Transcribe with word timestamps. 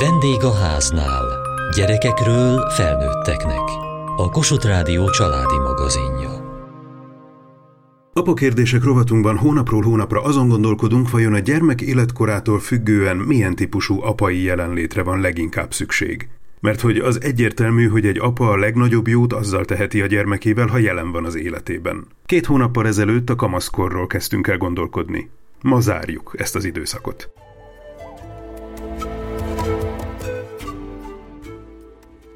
Vendég 0.00 0.42
a 0.42 0.54
háznál. 0.54 1.24
Gyerekekről 1.76 2.70
felnőtteknek. 2.70 3.62
A 4.16 4.28
Kossuth 4.30 4.66
Rádió 4.66 5.10
családi 5.10 5.58
magazinja. 5.58 6.30
Apa 8.12 8.34
kérdések 8.34 8.84
rovatunkban 8.84 9.36
hónapról 9.36 9.82
hónapra 9.82 10.22
azon 10.22 10.48
gondolkodunk, 10.48 11.10
vajon 11.10 11.32
a 11.32 11.38
gyermek 11.38 11.80
életkorától 11.80 12.58
függően 12.58 13.16
milyen 13.16 13.54
típusú 13.54 14.02
apai 14.02 14.42
jelenlétre 14.42 15.02
van 15.02 15.20
leginkább 15.20 15.72
szükség. 15.72 16.28
Mert 16.60 16.80
hogy 16.80 16.98
az 16.98 17.22
egyértelmű, 17.22 17.88
hogy 17.88 18.06
egy 18.06 18.18
apa 18.18 18.50
a 18.50 18.56
legnagyobb 18.56 19.08
jót 19.08 19.32
azzal 19.32 19.64
teheti 19.64 20.00
a 20.00 20.06
gyermekével, 20.06 20.66
ha 20.66 20.78
jelen 20.78 21.12
van 21.12 21.24
az 21.24 21.36
életében. 21.36 22.06
Két 22.26 22.46
hónappal 22.46 22.86
ezelőtt 22.86 23.30
a 23.30 23.36
kamaszkorról 23.36 24.06
kezdtünk 24.06 24.46
el 24.46 24.56
gondolkodni. 24.56 25.30
Ma 25.62 25.80
zárjuk 25.80 26.34
ezt 26.36 26.56
az 26.56 26.64
időszakot. 26.64 27.30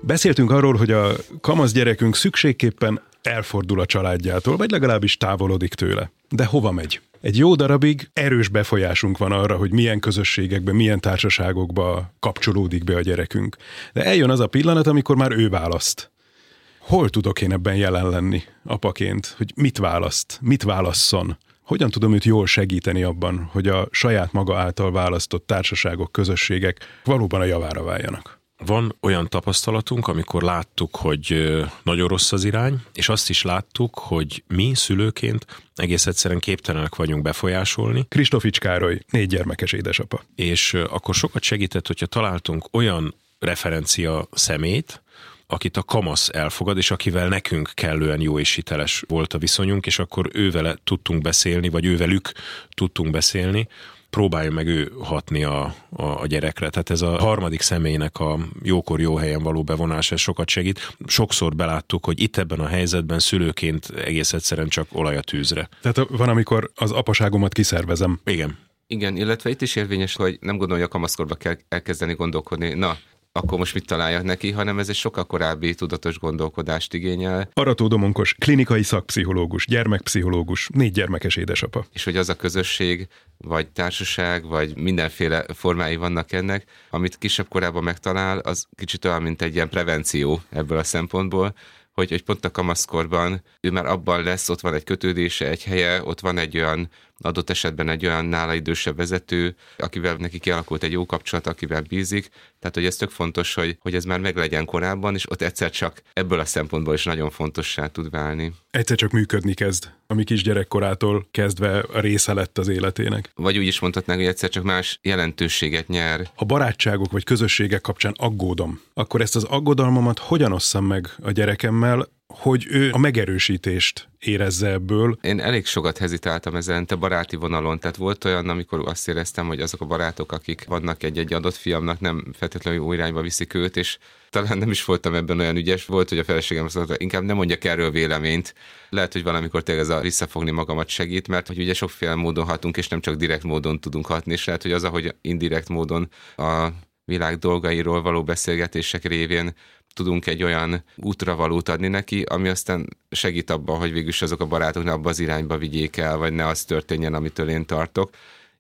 Beszéltünk 0.05 0.51
arról, 0.51 0.77
hogy 0.77 0.91
a 0.91 1.13
kamasz 1.41 1.73
gyerekünk 1.73 2.17
szükségképpen 2.17 3.01
elfordul 3.23 3.81
a 3.81 3.87
családjától, 3.87 4.57
vagy 4.57 4.71
legalábbis 4.71 5.17
távolodik 5.17 5.75
tőle. 5.75 6.11
De 6.29 6.45
hova 6.45 6.71
megy? 6.73 7.01
Egy 7.21 7.39
jó 7.39 7.55
darabig 7.55 8.11
erős 8.13 8.49
befolyásunk 8.49 9.19
van 9.19 9.33
arra, 9.33 9.57
hogy 9.57 9.73
milyen 9.73 10.01
közösségekbe, 10.01 10.73
milyen 10.73 11.01
társaságokba 11.01 12.13
kapcsolódik 12.21 12.85
be 12.85 12.97
a 12.97 13.01
gyerekünk. 13.01 13.57
De 13.93 14.05
eljön 14.05 14.31
az 14.31 14.41
a 14.41 14.47
pillanat, 14.47 14.87
amikor 14.87 15.17
már 15.17 15.33
ő 15.33 15.49
választ. 15.49 16.11
Hol 16.79 17.09
tudok 17.09 17.41
én 17.41 17.53
ebben 17.53 17.77
jelen 17.77 18.09
lenni 18.09 18.43
apaként? 18.65 19.35
Hogy 19.37 19.53
mit 19.57 19.79
választ? 19.79 20.39
Mit 20.41 20.63
válasszon? 20.63 21.39
Hogyan 21.63 21.91
tudom 21.91 22.15
őt 22.15 22.25
jól 22.25 22.47
segíteni 22.47 23.03
abban, 23.03 23.49
hogy 23.53 23.69
a 23.69 23.89
saját 23.91 24.33
maga 24.33 24.59
által 24.59 24.93
választott 24.93 25.47
társaságok, 25.47 26.13
közösségek 26.13 27.01
valóban 27.05 27.41
a 27.41 27.45
javára 27.45 27.83
váljanak? 27.83 28.42
Van 28.67 28.97
olyan 29.01 29.29
tapasztalatunk, 29.29 30.09
amikor 30.09 30.43
láttuk, 30.43 30.97
hogy 30.97 31.55
nagyon 31.83 32.09
rossz 32.09 32.33
az 32.33 32.45
irány, 32.45 32.83
és 32.95 33.09
azt 33.09 33.31
is 33.31 33.43
láttuk, 33.43 33.99
hogy 33.99 34.45
mi 34.47 34.73
szülőként 34.75 35.47
egész 35.75 36.07
egyszerűen 36.07 36.41
képtelenek 36.41 36.95
vagyunk 36.95 37.23
befolyásolni. 37.23 38.05
Kristofics 38.09 38.59
Károly, 38.59 39.01
négy 39.11 39.29
gyermekes 39.29 39.73
édesapa. 39.73 40.23
És 40.35 40.75
akkor 40.75 41.15
sokat 41.15 41.43
segített, 41.43 41.87
hogyha 41.87 42.07
találtunk 42.07 42.69
olyan 42.71 43.15
referencia 43.39 44.29
szemét, 44.33 45.03
akit 45.47 45.77
a 45.77 45.83
kamasz 45.83 46.29
elfogad, 46.33 46.77
és 46.77 46.91
akivel 46.91 47.29
nekünk 47.29 47.71
kellően 47.75 48.21
jó 48.21 48.39
és 48.39 48.55
hiteles 48.55 49.05
volt 49.09 49.33
a 49.33 49.39
viszonyunk, 49.39 49.87
és 49.87 49.99
akkor 49.99 50.31
ővele 50.33 50.77
tudtunk 50.85 51.23
beszélni, 51.23 51.69
vagy 51.69 51.85
ővelük 51.85 52.33
tudtunk 52.75 53.11
beszélni, 53.11 53.69
próbálja 54.17 54.51
meg 54.51 54.67
ő 54.67 54.93
hatni 55.01 55.45
a, 55.45 55.75
a, 55.91 56.03
a 56.03 56.27
gyerekre. 56.27 56.71
Tehát 56.71 56.91
ez 56.91 57.03
a 57.03 57.19
harmadik 57.19 57.61
személynek 57.61 58.19
a 58.19 58.39
jókor 58.63 59.01
jó 59.01 59.17
helyen 59.17 59.43
való 59.43 59.63
bevonás, 59.63 60.13
ez 60.13 60.21
sokat 60.21 60.49
segít. 60.49 60.97
Sokszor 61.07 61.57
beláttuk, 61.57 62.05
hogy 62.05 62.21
itt 62.21 62.37
ebben 62.37 62.61
a 62.61 62.67
helyzetben 62.67 63.19
szülőként 63.19 63.91
egész 64.05 64.33
egyszerűen 64.33 64.69
csak 64.69 64.87
olaj 64.93 65.17
a 65.17 65.21
tűzre. 65.21 65.69
Tehát 65.81 66.09
van, 66.11 66.29
amikor 66.29 66.71
az 66.75 66.91
apaságomat 66.91 67.53
kiszervezem. 67.53 68.21
Igen. 68.25 68.59
Igen, 68.87 69.17
illetve 69.17 69.51
itt 69.51 69.63
is 69.63 69.77
érvényes, 69.77 70.17
hogy 70.17 70.39
nem 70.41 70.57
gondolja, 70.57 70.89
kamaszkorba 70.89 71.35
kell 71.35 71.57
elkezdeni 71.69 72.15
gondolkodni. 72.15 72.75
Na, 72.75 72.97
akkor 73.33 73.59
most 73.59 73.75
mit 73.75 73.87
találjak 73.87 74.23
neki, 74.23 74.51
hanem 74.51 74.79
ez 74.79 74.89
egy 74.89 74.95
sokkal 74.95 75.25
korábbi 75.25 75.75
tudatos 75.75 76.19
gondolkodást 76.19 76.95
igényel. 76.95 77.49
Arató 77.53 77.87
Domonkos, 77.87 78.35
klinikai 78.35 78.83
szakpszichológus, 78.83 79.67
gyermekpszichológus, 79.67 80.69
négy 80.75 80.93
gyermekes 80.93 81.37
édesapa. 81.37 81.85
És 81.93 82.05
hogy 82.05 82.17
az 82.17 82.29
a 82.29 82.37
közösség, 82.37 83.09
vagy 83.39 83.69
társaság, 83.69 84.47
vagy 84.47 84.77
mindenféle 84.77 85.45
formái 85.55 85.97
vannak 85.97 86.33
ennek, 86.33 86.65
amit 86.91 87.19
kisebb 87.19 87.49
korában 87.49 87.83
megtalál, 87.83 88.39
az 88.39 88.67
kicsit 88.77 89.05
olyan, 89.05 89.23
mint 89.23 89.43
egy 89.43 89.55
ilyen 89.55 89.69
prevenció 89.69 90.41
ebből 90.51 90.79
a 90.79 90.85
szempontból, 90.85 91.55
hogy, 91.93 92.11
hogy 92.11 92.23
pont 92.23 92.45
a 92.45 92.51
kamaszkorban 92.51 93.43
ő 93.61 93.71
már 93.71 93.87
abban 93.87 94.23
lesz, 94.23 94.49
ott 94.49 94.61
van 94.61 94.75
egy 94.75 94.85
kötődése, 94.85 95.49
egy 95.49 95.65
helye, 95.65 96.05
ott 96.05 96.21
van 96.21 96.39
egy 96.39 96.57
olyan 96.59 96.89
adott 97.23 97.51
esetben 97.51 97.89
egy 97.89 98.07
olyan 98.07 98.25
nála 98.25 98.55
idősebb 98.55 98.97
vezető, 98.97 99.57
akivel 99.79 100.15
neki 100.15 100.39
kialakult 100.39 100.83
egy 100.83 100.93
jó 100.93 101.07
kapcsolat, 101.07 101.47
akivel 101.47 101.81
bízik. 101.81 102.29
Tehát, 102.59 102.75
hogy 102.77 102.87
ez 102.87 102.97
tök 102.97 103.11
fontos, 103.11 103.55
hogy, 103.55 103.77
hogy 103.81 103.95
ez 103.95 104.05
már 104.05 104.21
meglegyen 104.21 104.65
korábban, 104.65 105.15
és 105.15 105.31
ott 105.31 105.43
egyszer 105.43 105.71
csak 105.71 106.03
ebből 106.13 106.39
a 106.39 106.45
szempontból 106.45 106.95
is 106.95 107.05
nagyon 107.05 107.31
fontossá 107.31 107.87
tud 107.87 108.11
válni. 108.11 108.53
Egyszer 108.71 108.97
csak 108.97 109.11
működni 109.11 109.55
kezd, 109.55 109.91
ami 110.07 110.25
kis 110.25 110.43
gyerekkorától 110.43 111.27
kezdve 111.31 111.79
a 111.79 112.01
része 112.01 112.33
lett 112.33 112.59
az 112.59 112.69
életének. 112.69 113.31
Vagy 113.35 113.59
úgy 113.59 113.67
is 113.67 113.81
mondhatnánk, 113.81 114.21
hogy 114.21 114.29
egyszer 114.29 114.51
csak 114.51 114.63
más 114.63 114.99
jelentőséget 115.03 115.89
nyer. 115.89 116.31
Ha 116.35 116.45
barátságok 116.45 117.13
vagy 117.13 117.25
közösségek 117.25 117.81
kapcsán 117.81 118.15
aggódom, 118.17 118.81
akkor 118.95 119.21
ezt 119.21 119.37
az 119.37 119.45
aggodalmamat 119.45 120.19
hogyan 120.19 120.53
osszam 120.53 120.85
meg 120.85 121.09
a 121.23 121.31
gyerekemmel, 121.31 122.09
hogy 122.39 122.67
ő 122.69 122.91
a 122.93 122.99
megerősítést 122.99 124.09
érezze 124.19 124.69
ebből. 124.69 125.19
Én 125.23 125.41
elég 125.41 125.67
sokat 125.67 125.99
hezitáltam 125.99 126.55
ezen 126.55 126.87
a 126.89 126.97
baráti 126.97 127.37
vonalon, 127.37 127.79
tehát 127.79 127.97
volt 127.97 128.25
olyan, 128.25 128.49
amikor 128.49 128.83
azt 128.89 129.09
éreztem, 129.09 129.47
hogy 129.47 129.61
azok 129.61 129.81
a 129.81 129.85
barátok, 129.85 130.33
akik 130.33 130.65
vannak 130.67 131.03
egy-egy 131.03 131.33
adott 131.33 131.55
fiamnak, 131.55 132.01
nem 132.01 132.25
feltétlenül 132.33 132.81
jó 132.81 132.93
irányba 132.93 133.21
viszik 133.21 133.55
őt, 133.55 133.77
és 133.77 133.99
talán 134.31 134.59
nem 134.59 134.71
is 134.71 134.85
voltam 134.85 135.15
ebben 135.15 135.41
olyan 135.41 135.57
ügyes, 135.57 135.85
volt, 135.85 136.09
hogy 136.09 136.19
a 136.19 136.25
feleségem 136.25 136.65
azt 136.65 136.75
mondta, 136.75 136.95
inkább 136.99 137.23
nem 137.23 137.37
mondjak 137.37 137.65
erről 137.65 137.91
véleményt. 137.91 138.55
Lehet, 138.89 139.13
hogy 139.13 139.23
valamikor 139.23 139.63
tényleg 139.63 139.85
ez 139.85 139.91
a 139.91 140.01
visszafogni 140.01 140.51
magamat 140.51 140.89
segít, 140.89 141.29
mert 141.29 141.47
hogy 141.47 141.59
ugye 141.59 141.75
sokféle 141.75 142.15
módon 142.15 142.45
hatunk, 142.45 142.77
és 142.77 142.89
nem 142.89 143.01
csak 143.01 143.15
direkt 143.15 143.43
módon 143.43 143.81
tudunk 143.81 144.07
hatni, 144.07 144.33
és 144.33 144.45
lehet, 144.45 144.63
hogy 144.63 144.73
az, 144.73 144.85
ahogy 144.85 145.15
indirekt 145.21 145.69
módon 145.69 146.09
a 146.37 146.69
világ 147.05 147.39
dolgairól 147.39 148.03
való 148.03 148.25
beszélgetések 148.25 149.05
révén 149.05 149.55
tudunk 149.93 150.27
egy 150.27 150.43
olyan 150.43 150.85
útravalót 150.97 151.69
adni 151.69 151.89
neki, 151.89 152.23
ami 152.23 152.49
aztán 152.49 152.89
segít 153.11 153.51
abban, 153.51 153.79
hogy 153.79 153.93
végülis 153.93 154.23
azok 154.23 154.41
a 154.41 154.47
barátok 154.47 154.85
ne 154.85 154.93
abba 154.93 155.09
az 155.09 155.19
irányba 155.19 155.59
vigyék 155.59 155.97
el, 155.97 156.17
vagy 156.17 156.33
ne 156.33 156.47
az 156.47 156.65
történjen, 156.65 157.15
amitől 157.15 157.49
én 157.49 157.67
tartok. 157.67 158.11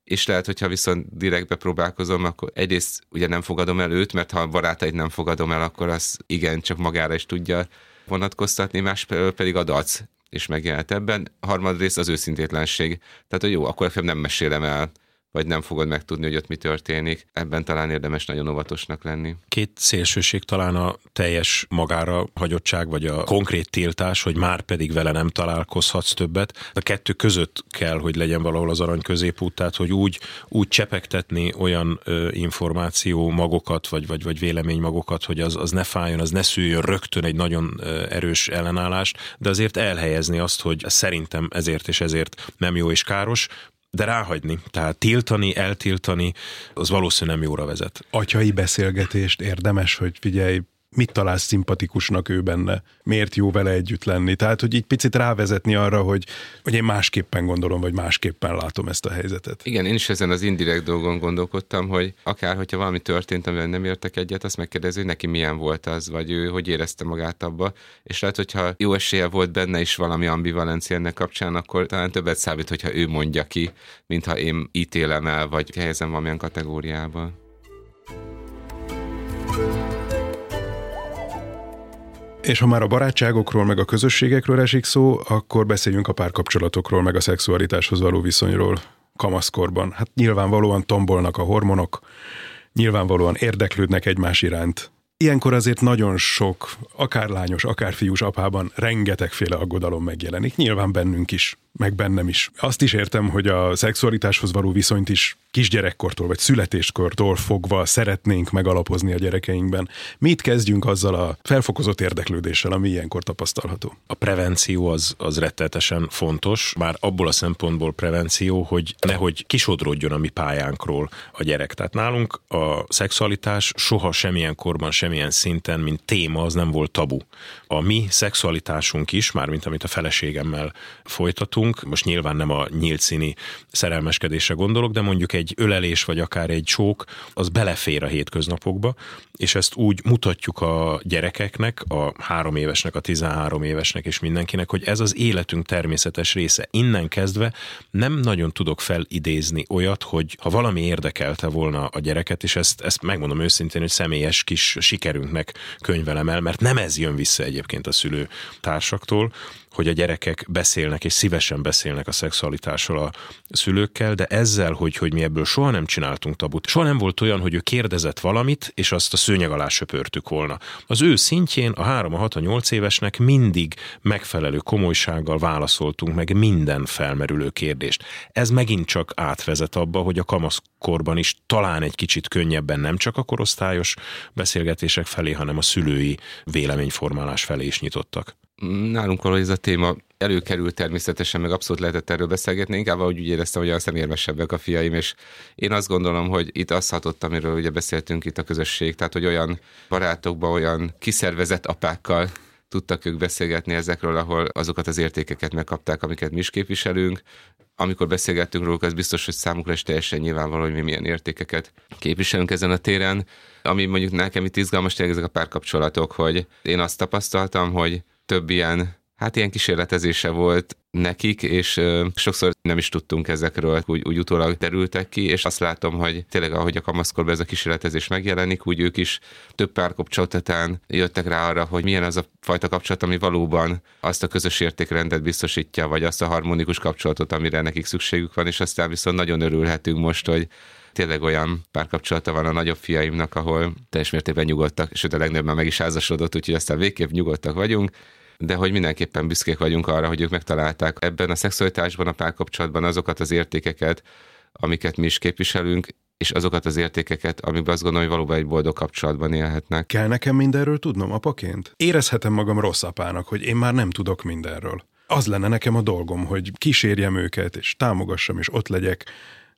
És 0.05 0.27
lehet, 0.27 0.47
hogyha 0.47 0.69
viszont 0.69 1.17
direktbe 1.17 1.57
próbálkozom, 1.57 2.25
akkor 2.25 2.51
egyrészt 2.55 3.03
ugye 3.11 3.27
nem 3.27 3.43
fogadom 3.43 3.81
el 3.81 3.91
őt, 3.91 4.13
mert 4.13 4.31
ha 4.31 4.41
a 4.41 4.47
barátait 4.47 4.95
nem 4.95 5.09
fogadom 5.09 5.53
el, 5.53 5.63
akkor 5.63 5.89
az 5.89 6.19
igen, 6.27 6.61
csak 6.61 6.79
magára 6.79 7.15
is 7.15 7.27
tudja 7.27 7.67
vonatkoztatni, 8.05 8.81
más 8.81 9.07
pedig 9.35 9.57
adsz 9.57 10.03
és 10.29 10.47
megjelent 10.47 10.91
ebben. 10.91 11.29
A 11.41 11.47
harmadrészt 11.47 11.99
az 11.99 12.09
őszintétlenség. 12.09 12.99
Tehát, 12.99 13.41
hogy 13.41 13.51
jó, 13.51 13.65
akkor 13.65 13.93
nem 13.95 14.19
mesélem 14.19 14.63
el 14.63 14.91
vagy 15.33 15.47
nem 15.47 15.61
fogod 15.61 15.89
megtudni, 15.89 16.27
hogy 16.27 16.37
ott 16.37 16.47
mi 16.47 16.57
történik. 16.57 17.27
Ebben 17.33 17.65
talán 17.65 17.91
érdemes 17.91 18.27
nagyon 18.27 18.49
óvatosnak 18.49 19.05
lenni. 19.05 19.37
Két 19.49 19.71
szélsőség 19.75 20.43
talán 20.43 20.77
a 20.77 20.97
teljes 21.13 21.67
magára 21.69 22.27
hagyottság, 22.35 22.89
vagy 22.89 23.07
a 23.07 23.25
konkrét 23.25 23.71
tiltás, 23.71 24.23
hogy 24.23 24.37
már 24.37 24.61
pedig 24.61 24.93
vele 24.93 25.13
nem 25.13 25.29
találkozhatsz 25.29 26.13
többet. 26.13 26.71
A 26.73 26.81
kettő 26.81 27.13
között 27.13 27.65
kell, 27.71 27.99
hogy 27.99 28.17
legyen 28.17 28.43
valahol 28.43 28.71
az 28.71 28.81
arany 28.81 29.03
középút, 29.03 29.55
tehát 29.55 29.77
hogy 29.77 29.93
úgy, 29.93 30.21
úgy 30.49 30.69
csepegtetni 30.69 31.53
olyan 31.59 32.01
ö, 32.05 32.29
információ 32.33 33.31
magokat, 33.31 33.89
vagy, 33.89 34.07
vagy, 34.07 34.23
vagy 34.23 34.39
vélemény 34.39 34.81
magokat, 34.81 35.25
hogy 35.25 35.41
az, 35.41 35.57
az 35.57 35.71
ne 35.71 35.85
fájjon, 35.85 36.21
az 36.21 36.31
ne 36.31 36.43
szüljön 36.43 36.81
rögtön 36.81 37.25
egy 37.25 37.35
nagyon 37.35 37.81
erős 38.09 38.49
ellenállást, 38.49 39.37
de 39.39 39.49
azért 39.49 39.77
elhelyezni 39.77 40.39
azt, 40.39 40.61
hogy 40.61 40.85
szerintem 40.87 41.49
ezért 41.53 41.89
és 41.89 42.01
ezért 42.01 42.53
nem 42.57 42.77
jó 42.77 42.91
és 42.91 43.03
káros, 43.03 43.49
de 43.97 44.05
ráhagyni, 44.05 44.59
tehát 44.71 44.99
tiltani, 44.99 45.57
eltiltani, 45.57 46.33
az 46.75 46.91
valószínűleg 46.91 47.39
nem 47.39 47.49
jóra 47.49 47.65
vezet. 47.65 48.07
Atyai 48.11 48.51
beszélgetést 48.51 49.41
érdemes, 49.41 49.97
hogy 49.97 50.17
figyelj, 50.21 50.61
mit 50.95 51.13
találsz 51.13 51.43
szimpatikusnak 51.43 52.29
ő 52.29 52.41
benne, 52.41 52.83
miért 53.03 53.35
jó 53.35 53.51
vele 53.51 53.71
együtt 53.71 54.05
lenni. 54.05 54.35
Tehát, 54.35 54.61
hogy 54.61 54.75
így 54.75 54.85
picit 54.85 55.15
rávezetni 55.15 55.75
arra, 55.75 56.03
hogy, 56.03 56.27
hogy 56.63 56.75
én 56.75 56.85
másképpen 56.85 57.47
gondolom, 57.47 57.81
vagy 57.81 57.93
másképpen 57.93 58.55
látom 58.55 58.89
ezt 58.89 59.07
a 59.07 59.11
helyzetet. 59.11 59.61
Igen, 59.65 59.87
én 59.87 59.95
is 59.95 60.09
ezen 60.09 60.31
az 60.31 60.43
indirekt 60.43 60.85
dolgon 60.85 61.19
gondolkodtam, 61.19 61.89
hogy 61.89 62.15
akár, 62.23 62.57
hogyha 62.57 62.77
valami 62.77 62.99
történt, 62.99 63.47
amivel 63.47 63.67
nem 63.67 63.85
értek 63.85 64.17
egyet, 64.17 64.45
azt 64.45 64.57
megkérdezi, 64.57 64.99
hogy 64.99 65.07
neki 65.07 65.27
milyen 65.27 65.57
volt 65.57 65.87
az, 65.87 66.11
vagy 66.11 66.31
ő 66.31 66.47
hogy 66.49 66.69
érezte 66.69 67.05
magát 67.05 67.43
abba. 67.43 67.73
És 68.03 68.21
lehet, 68.21 68.37
hogyha 68.37 68.75
jó 68.77 68.95
esélye 68.95 69.27
volt 69.27 69.53
benne 69.53 69.81
is 69.81 69.97
valami 69.97 70.27
ambivalencia 70.27 70.97
ennek 70.97 71.15
kapcsán, 71.15 71.55
akkor 71.55 71.87
talán 71.87 72.11
többet 72.11 72.37
számít, 72.37 72.69
hogyha 72.69 72.95
ő 72.95 73.09
mondja 73.09 73.45
ki, 73.45 73.71
mintha 74.07 74.39
én 74.39 74.69
ítélem 74.73 75.27
el, 75.27 75.49
vagy 75.49 75.75
helyezem 75.75 76.09
valamilyen 76.09 76.39
kategóriába. 76.39 77.42
És 82.43 82.59
ha 82.59 82.67
már 82.67 82.83
a 82.83 82.87
barátságokról, 82.87 83.65
meg 83.65 83.79
a 83.79 83.85
közösségekről 83.85 84.61
esik 84.61 84.85
szó, 84.85 85.21
akkor 85.29 85.67
beszéljünk 85.67 86.09
a 86.09 86.13
párkapcsolatokról, 86.13 87.03
meg 87.03 87.17
a 87.17 87.21
szexualitáshoz 87.21 88.01
való 88.01 88.21
viszonyról 88.21 88.79
kamaszkorban. 89.17 89.93
Hát 89.93 90.11
nyilvánvalóan 90.15 90.87
tombolnak 90.87 91.37
a 91.37 91.43
hormonok, 91.43 92.01
nyilvánvalóan 92.73 93.35
érdeklődnek 93.35 94.07
egymás 94.07 94.43
iránt. 94.43 94.91
Ilyenkor 95.17 95.53
azért 95.53 95.81
nagyon 95.81 96.17
sok, 96.17 96.71
akár 96.97 97.29
lányos, 97.29 97.65
akár 97.65 97.93
fiús 97.93 98.23
apában 98.23 98.73
rengetegféle 98.75 99.57
aggodalom 99.57 100.05
megjelenik, 100.05 100.57
nyilván 100.57 100.93
bennünk 100.93 101.31
is. 101.33 101.57
Meg 101.73 101.95
bennem 101.95 102.29
is. 102.29 102.51
Azt 102.57 102.83
is 102.83 102.93
értem, 102.93 103.29
hogy 103.29 103.47
a 103.47 103.77
szexualitáshoz 103.77 104.53
való 104.53 104.73
viszonyt 104.73 105.09
is 105.09 105.37
kisgyerekkortól 105.51 106.27
vagy 106.27 106.39
születéskortól 106.39 107.37
fogva 107.37 107.87
szeretnénk 107.87 108.51
megalapozni 108.51 109.13
a 109.13 109.17
gyerekeinkben. 109.17 109.89
Mit 110.19 110.41
kezdjünk 110.41 110.87
azzal 110.87 111.15
a 111.15 111.37
felfokozott 111.43 112.01
érdeklődéssel, 112.01 112.73
ami 112.73 112.89
ilyenkor 112.89 113.23
tapasztalható? 113.23 113.97
A 114.07 114.15
prevenció 114.15 114.87
az, 114.87 115.15
az 115.19 115.39
rettetesen 115.39 116.07
fontos, 116.11 116.75
már 116.79 116.97
abból 117.01 117.29
a 117.29 117.33
szempontból 117.33 117.93
prevenció, 117.93 118.63
hogy 118.63 118.95
nehogy 119.07 119.47
kisodródjon 119.47 120.13
a 120.13 120.19
mi 120.19 120.29
pályánkról 120.29 121.11
a 121.33 121.43
gyerek. 121.43 121.75
Tehát 121.75 121.95
nálunk 121.95 122.41
a 122.49 122.85
szexualitás 122.89 123.73
soha 123.77 124.13
semmilyen 124.13 124.55
korban, 124.55 124.91
semmilyen 124.91 125.31
szinten, 125.31 125.81
mint 125.81 126.03
téma, 126.05 126.43
az 126.43 126.55
nem 126.55 126.71
volt 126.71 126.91
tabu. 126.91 127.19
A 127.67 127.81
mi 127.81 128.07
szexualitásunk 128.09 129.13
is, 129.13 129.33
mármint 129.33 129.67
amit 129.67 129.83
a 129.83 129.89
feleségemmel 129.89 130.73
folytatunk, 131.05 131.62
most 131.87 132.05
nyilván 132.05 132.37
nem 132.37 132.51
a 132.51 132.67
nyílt 132.79 133.01
színi 133.01 133.35
szerelmeskedésre 133.71 134.55
gondolok, 134.55 134.93
de 134.93 135.01
mondjuk 135.01 135.33
egy 135.33 135.55
ölelés 135.57 136.05
vagy 136.05 136.19
akár 136.19 136.51
egy 136.51 136.65
csók, 136.65 137.05
az 137.35 137.49
belefér 137.49 138.03
a 138.03 138.07
hétköznapokba, 138.07 138.95
és 139.37 139.55
ezt 139.55 139.75
úgy 139.75 140.01
mutatjuk 140.05 140.61
a 140.61 141.01
gyerekeknek, 141.03 141.83
a 141.89 142.13
három 142.19 142.57
évesnek, 142.57 142.95
a 142.95 143.01
13 143.01 143.63
évesnek 143.63 144.07
és 144.07 144.19
mindenkinek, 144.19 144.71
hogy 144.71 144.85
ez 144.85 145.01
az 145.01 145.17
életünk 145.17 145.67
természetes 145.67 146.35
része. 146.35 146.69
Innen 146.71 147.09
kezdve 147.09 147.53
nem 147.91 148.13
nagyon 148.13 148.53
tudok 148.53 148.81
felidézni 148.81 149.65
olyat, 149.69 150.03
hogy 150.03 150.37
ha 150.41 150.51
valami 150.51 150.81
érdekelte 150.81 151.47
volna 151.47 151.87
a 151.87 152.01
gyereket, 152.01 152.43
és 152.43 152.57
ezt, 152.57 152.81
ezt 152.81 153.03
megmondom 153.03 153.41
őszintén, 153.41 153.81
hogy 153.81 153.91
személyes 153.91 154.45
kis 154.45 154.77
sikerünknek 154.81 155.55
könyvelem 155.81 156.29
el, 156.29 156.41
mert 156.41 156.61
nem 156.61 156.77
ez 156.77 156.99
jön 156.99 157.17
vissza 157.17 157.43
egyébként 157.43 157.87
a 157.87 157.93
szülő 157.93 158.29
társaktól, 158.61 159.33
hogy 159.73 159.89
a 159.89 159.93
gyerekek 159.93 160.45
beszélnek, 160.49 161.05
és 161.05 161.13
szívesen 161.13 161.52
beszélnek 161.61 162.09
a 162.09 162.13
szexualitásról 162.13 162.99
a 162.99 163.11
szülőkkel, 163.49 164.15
de 164.15 164.25
ezzel, 164.25 164.73
hogy, 164.73 164.97
hogy 164.97 165.13
mi 165.13 165.23
ebből 165.23 165.45
soha 165.45 165.71
nem 165.71 165.87
csináltunk 165.87 166.37
tabut, 166.37 166.67
soha 166.67 166.85
nem 166.85 166.99
volt 166.99 167.21
olyan, 167.21 167.41
hogy 167.41 167.55
ő 167.55 167.61
kérdezett 167.61 168.21
valamit, 168.21 168.73
és 168.75 168.93
azt 168.93 169.13
a 169.13 169.17
szőnyeg 169.17 169.51
alá 169.51 169.69
söpörtük 169.69 170.29
volna. 170.29 170.59
Az 170.87 171.03
ő 171.03 171.17
szintjén 171.17 171.71
a 171.71 171.83
3, 171.83 172.15
a 172.15 172.19
6, 172.19 172.35
a 172.35 172.41
8 172.41 172.71
évesnek 172.71 173.19
mindig 173.19 173.75
megfelelő 174.03 174.57
komolysággal 174.57 175.39
válaszoltunk 175.39 176.15
meg 176.15 176.37
minden 176.37 176.85
felmerülő 176.85 177.51
kérdést. 177.51 178.05
Ez 178.33 178.51
megint 178.51 178.87
csak 178.87 179.13
átvezet 179.17 179.77
abba, 179.77 180.01
hogy 180.01 180.19
a 180.19 180.25
kamaszkorban 180.25 181.17
is 181.17 181.37
talán 181.47 181.83
egy 181.83 181.95
kicsit 181.95 182.29
könnyebben 182.29 182.81
nem 182.81 182.97
csak 182.97 183.17
a 183.17 183.23
korosztályos 183.23 183.95
beszélgetések 184.33 185.07
felé, 185.07 185.33
hanem 185.33 185.57
a 185.59 185.63
szülői 185.63 186.19
véleményformálás 186.45 187.45
felé 187.45 187.67
is 187.67 187.81
nyitottak 187.81 188.37
nálunk 188.69 189.23
valahogy 189.23 189.43
ez 189.43 189.49
a 189.49 189.57
téma 189.57 189.97
előkerült 190.19 190.75
természetesen, 190.75 191.41
meg 191.41 191.51
abszolút 191.51 191.81
lehetett 191.81 192.11
erről 192.11 192.27
beszélgetni, 192.27 192.77
inkább 192.77 193.01
ahogy 193.01 193.19
úgy 193.19 193.27
éreztem, 193.27 193.63
hogy 193.63 193.71
a 193.71 193.79
szemérmesebbek 193.79 194.53
a 194.53 194.59
fiaim, 194.59 194.95
és 194.95 195.15
én 195.55 195.73
azt 195.73 195.89
gondolom, 195.89 196.29
hogy 196.29 196.51
itt 196.53 196.71
azt 196.71 196.91
hatott, 196.91 197.25
amiről 197.25 197.55
ugye 197.55 197.71
beszéltünk 197.71 198.25
itt 198.25 198.39
a 198.39 198.43
közösség, 198.43 198.95
tehát 198.95 199.13
hogy 199.13 199.27
olyan 199.27 199.61
barátokban, 199.89 200.53
olyan 200.53 200.95
kiszervezett 200.99 201.67
apákkal 201.67 202.29
tudtak 202.69 203.05
ők 203.05 203.17
beszélgetni 203.17 203.75
ezekről, 203.75 204.17
ahol 204.17 204.45
azokat 204.45 204.87
az 204.87 204.99
értékeket 204.99 205.55
megkapták, 205.55 206.03
amiket 206.03 206.31
mi 206.31 206.39
is 206.39 206.51
képviselünk. 206.51 207.23
Amikor 207.77 208.07
beszélgettünk 208.07 208.65
róluk, 208.65 208.83
az 208.83 208.93
biztos, 208.93 209.25
hogy 209.25 209.35
számukra 209.35 209.73
is 209.73 209.83
teljesen 209.83 210.21
nyilvánvaló, 210.21 210.63
hogy 210.63 210.73
mi 210.73 210.81
milyen 210.81 211.05
értékeket 211.05 211.73
képviselünk 211.99 212.51
ezen 212.51 212.71
a 212.71 212.77
téren. 212.77 213.27
Ami 213.63 213.85
mondjuk 213.85 214.13
nekem 214.13 214.45
itt 214.45 214.57
izgalmas, 214.57 214.95
tényleg 214.95 215.15
ezek 215.15 215.29
a 215.29 215.33
párkapcsolatok, 215.33 216.13
hogy 216.13 216.47
én 216.63 216.81
azt 216.81 216.99
tapasztaltam, 216.99 217.73
hogy 217.73 218.03
több 218.33 218.51
ilyen 218.51 219.01
hát 219.17 219.37
ilyen 219.37 219.51
kísérletezése 219.51 220.29
volt 220.29 220.77
nekik, 220.91 221.43
és 221.43 221.81
sokszor 222.15 222.53
nem 222.63 222.79
is 222.79 222.89
tudtunk 222.89 223.29
ezekről, 223.29 223.83
úgy, 223.87 224.03
úgy 224.05 224.19
utólag 224.19 224.57
derültek 224.57 225.09
ki, 225.09 225.25
és 225.25 225.45
azt 225.45 225.59
látom, 225.59 225.95
hogy 225.95 226.27
tényleg 226.31 226.53
ahogy 226.53 226.77
a 226.77 226.81
kamaszkorban 226.81 227.33
ez 227.33 227.41
a 227.41 227.45
kísérletezés 227.45 228.09
megjelenik, 228.09 228.67
úgy 228.67 228.81
ők 228.81 228.97
is 228.97 229.19
több 229.55 229.73
párkapcsolat 229.73 230.35
után 230.35 230.81
jöttek 230.87 231.27
rá 231.27 231.49
arra, 231.49 231.65
hogy 231.65 231.85
milyen 231.85 232.03
az 232.03 232.17
a 232.17 232.25
fajta 232.41 232.69
kapcsolat, 232.69 233.03
ami 233.03 233.19
valóban 233.19 233.83
azt 234.01 234.23
a 234.23 234.29
közös 234.29 234.61
értékrendet 234.61 235.23
biztosítja, 235.23 235.89
vagy 235.89 236.05
azt 236.05 236.23
a 236.23 236.27
harmonikus 236.27 236.79
kapcsolatot, 236.79 237.33
amire 237.33 237.61
nekik 237.61 237.87
szükségük 237.87 238.35
van, 238.35 238.47
és 238.47 238.61
aztán 238.61 238.89
viszont 238.89 239.17
nagyon 239.17 239.41
örülhetünk 239.41 239.99
most, 239.99 240.27
hogy 240.27 240.47
tényleg 240.93 241.23
olyan 241.23 241.65
párkapcsolata 241.71 242.33
van 242.33 242.47
a 242.47 242.53
nagyobb 242.53 242.79
fiaimnak, 242.81 243.35
ahol 243.35 243.73
teljes 243.91 244.11
mértékben 244.11 244.45
nyugodtak, 244.45 244.91
sőt 244.93 245.13
a 245.13 245.19
legnagyobb 245.19 245.47
már 245.47 245.55
meg 245.55 245.67
is 245.67 245.79
házasodott, 245.79 246.37
úgyhogy 246.37 246.55
aztán 246.55 246.79
végképp 246.79 247.11
nyugodtak 247.11 247.55
vagyunk, 247.55 247.91
de 248.45 248.55
hogy 248.55 248.73
mindenképpen 248.73 249.29
büszkék 249.29 249.59
vagyunk 249.59 249.87
arra, 249.87 250.07
hogy 250.09 250.21
ők 250.21 250.31
megtalálták 250.31 250.97
ebben 251.01 251.31
a 251.31 251.35
szexualitásban, 251.35 252.07
a 252.07 252.13
párkapcsolatban 252.13 252.85
azokat 252.85 253.21
az 253.21 253.31
értékeket, 253.31 254.03
amiket 254.53 254.97
mi 254.97 255.07
is 255.07 255.19
képviselünk, 255.19 255.87
és 256.17 256.31
azokat 256.31 256.67
az 256.67 256.77
értékeket, 256.77 257.41
amikben 257.41 257.73
azt 257.73 257.83
gondolom, 257.83 258.09
hogy 258.09 258.17
valóban 258.17 258.37
egy 258.37 258.47
boldog 258.47 258.75
kapcsolatban 258.75 259.33
élhetnek. 259.33 259.87
Kell 259.87 260.07
nekem 260.07 260.37
mindenről 260.37 260.79
tudnom 260.79 261.13
apaként? 261.13 261.73
Érezhetem 261.77 262.33
magam 262.33 262.61
rossz 262.61 262.83
apának, 262.83 263.29
hogy 263.29 263.43
én 263.43 263.57
már 263.57 263.75
nem 263.75 263.91
tudok 263.91 264.23
mindenről. 264.23 264.83
Az 265.07 265.27
lenne 265.27 265.49
nekem 265.49 265.77
a 265.77 265.83
dolgom, 265.83 266.25
hogy 266.25 266.51
kísérjem 266.59 267.17
őket, 267.17 267.57
és 267.57 267.77
támogassam, 267.77 268.39
és 268.39 268.53
ott 268.53 268.69
legyek, 268.69 269.05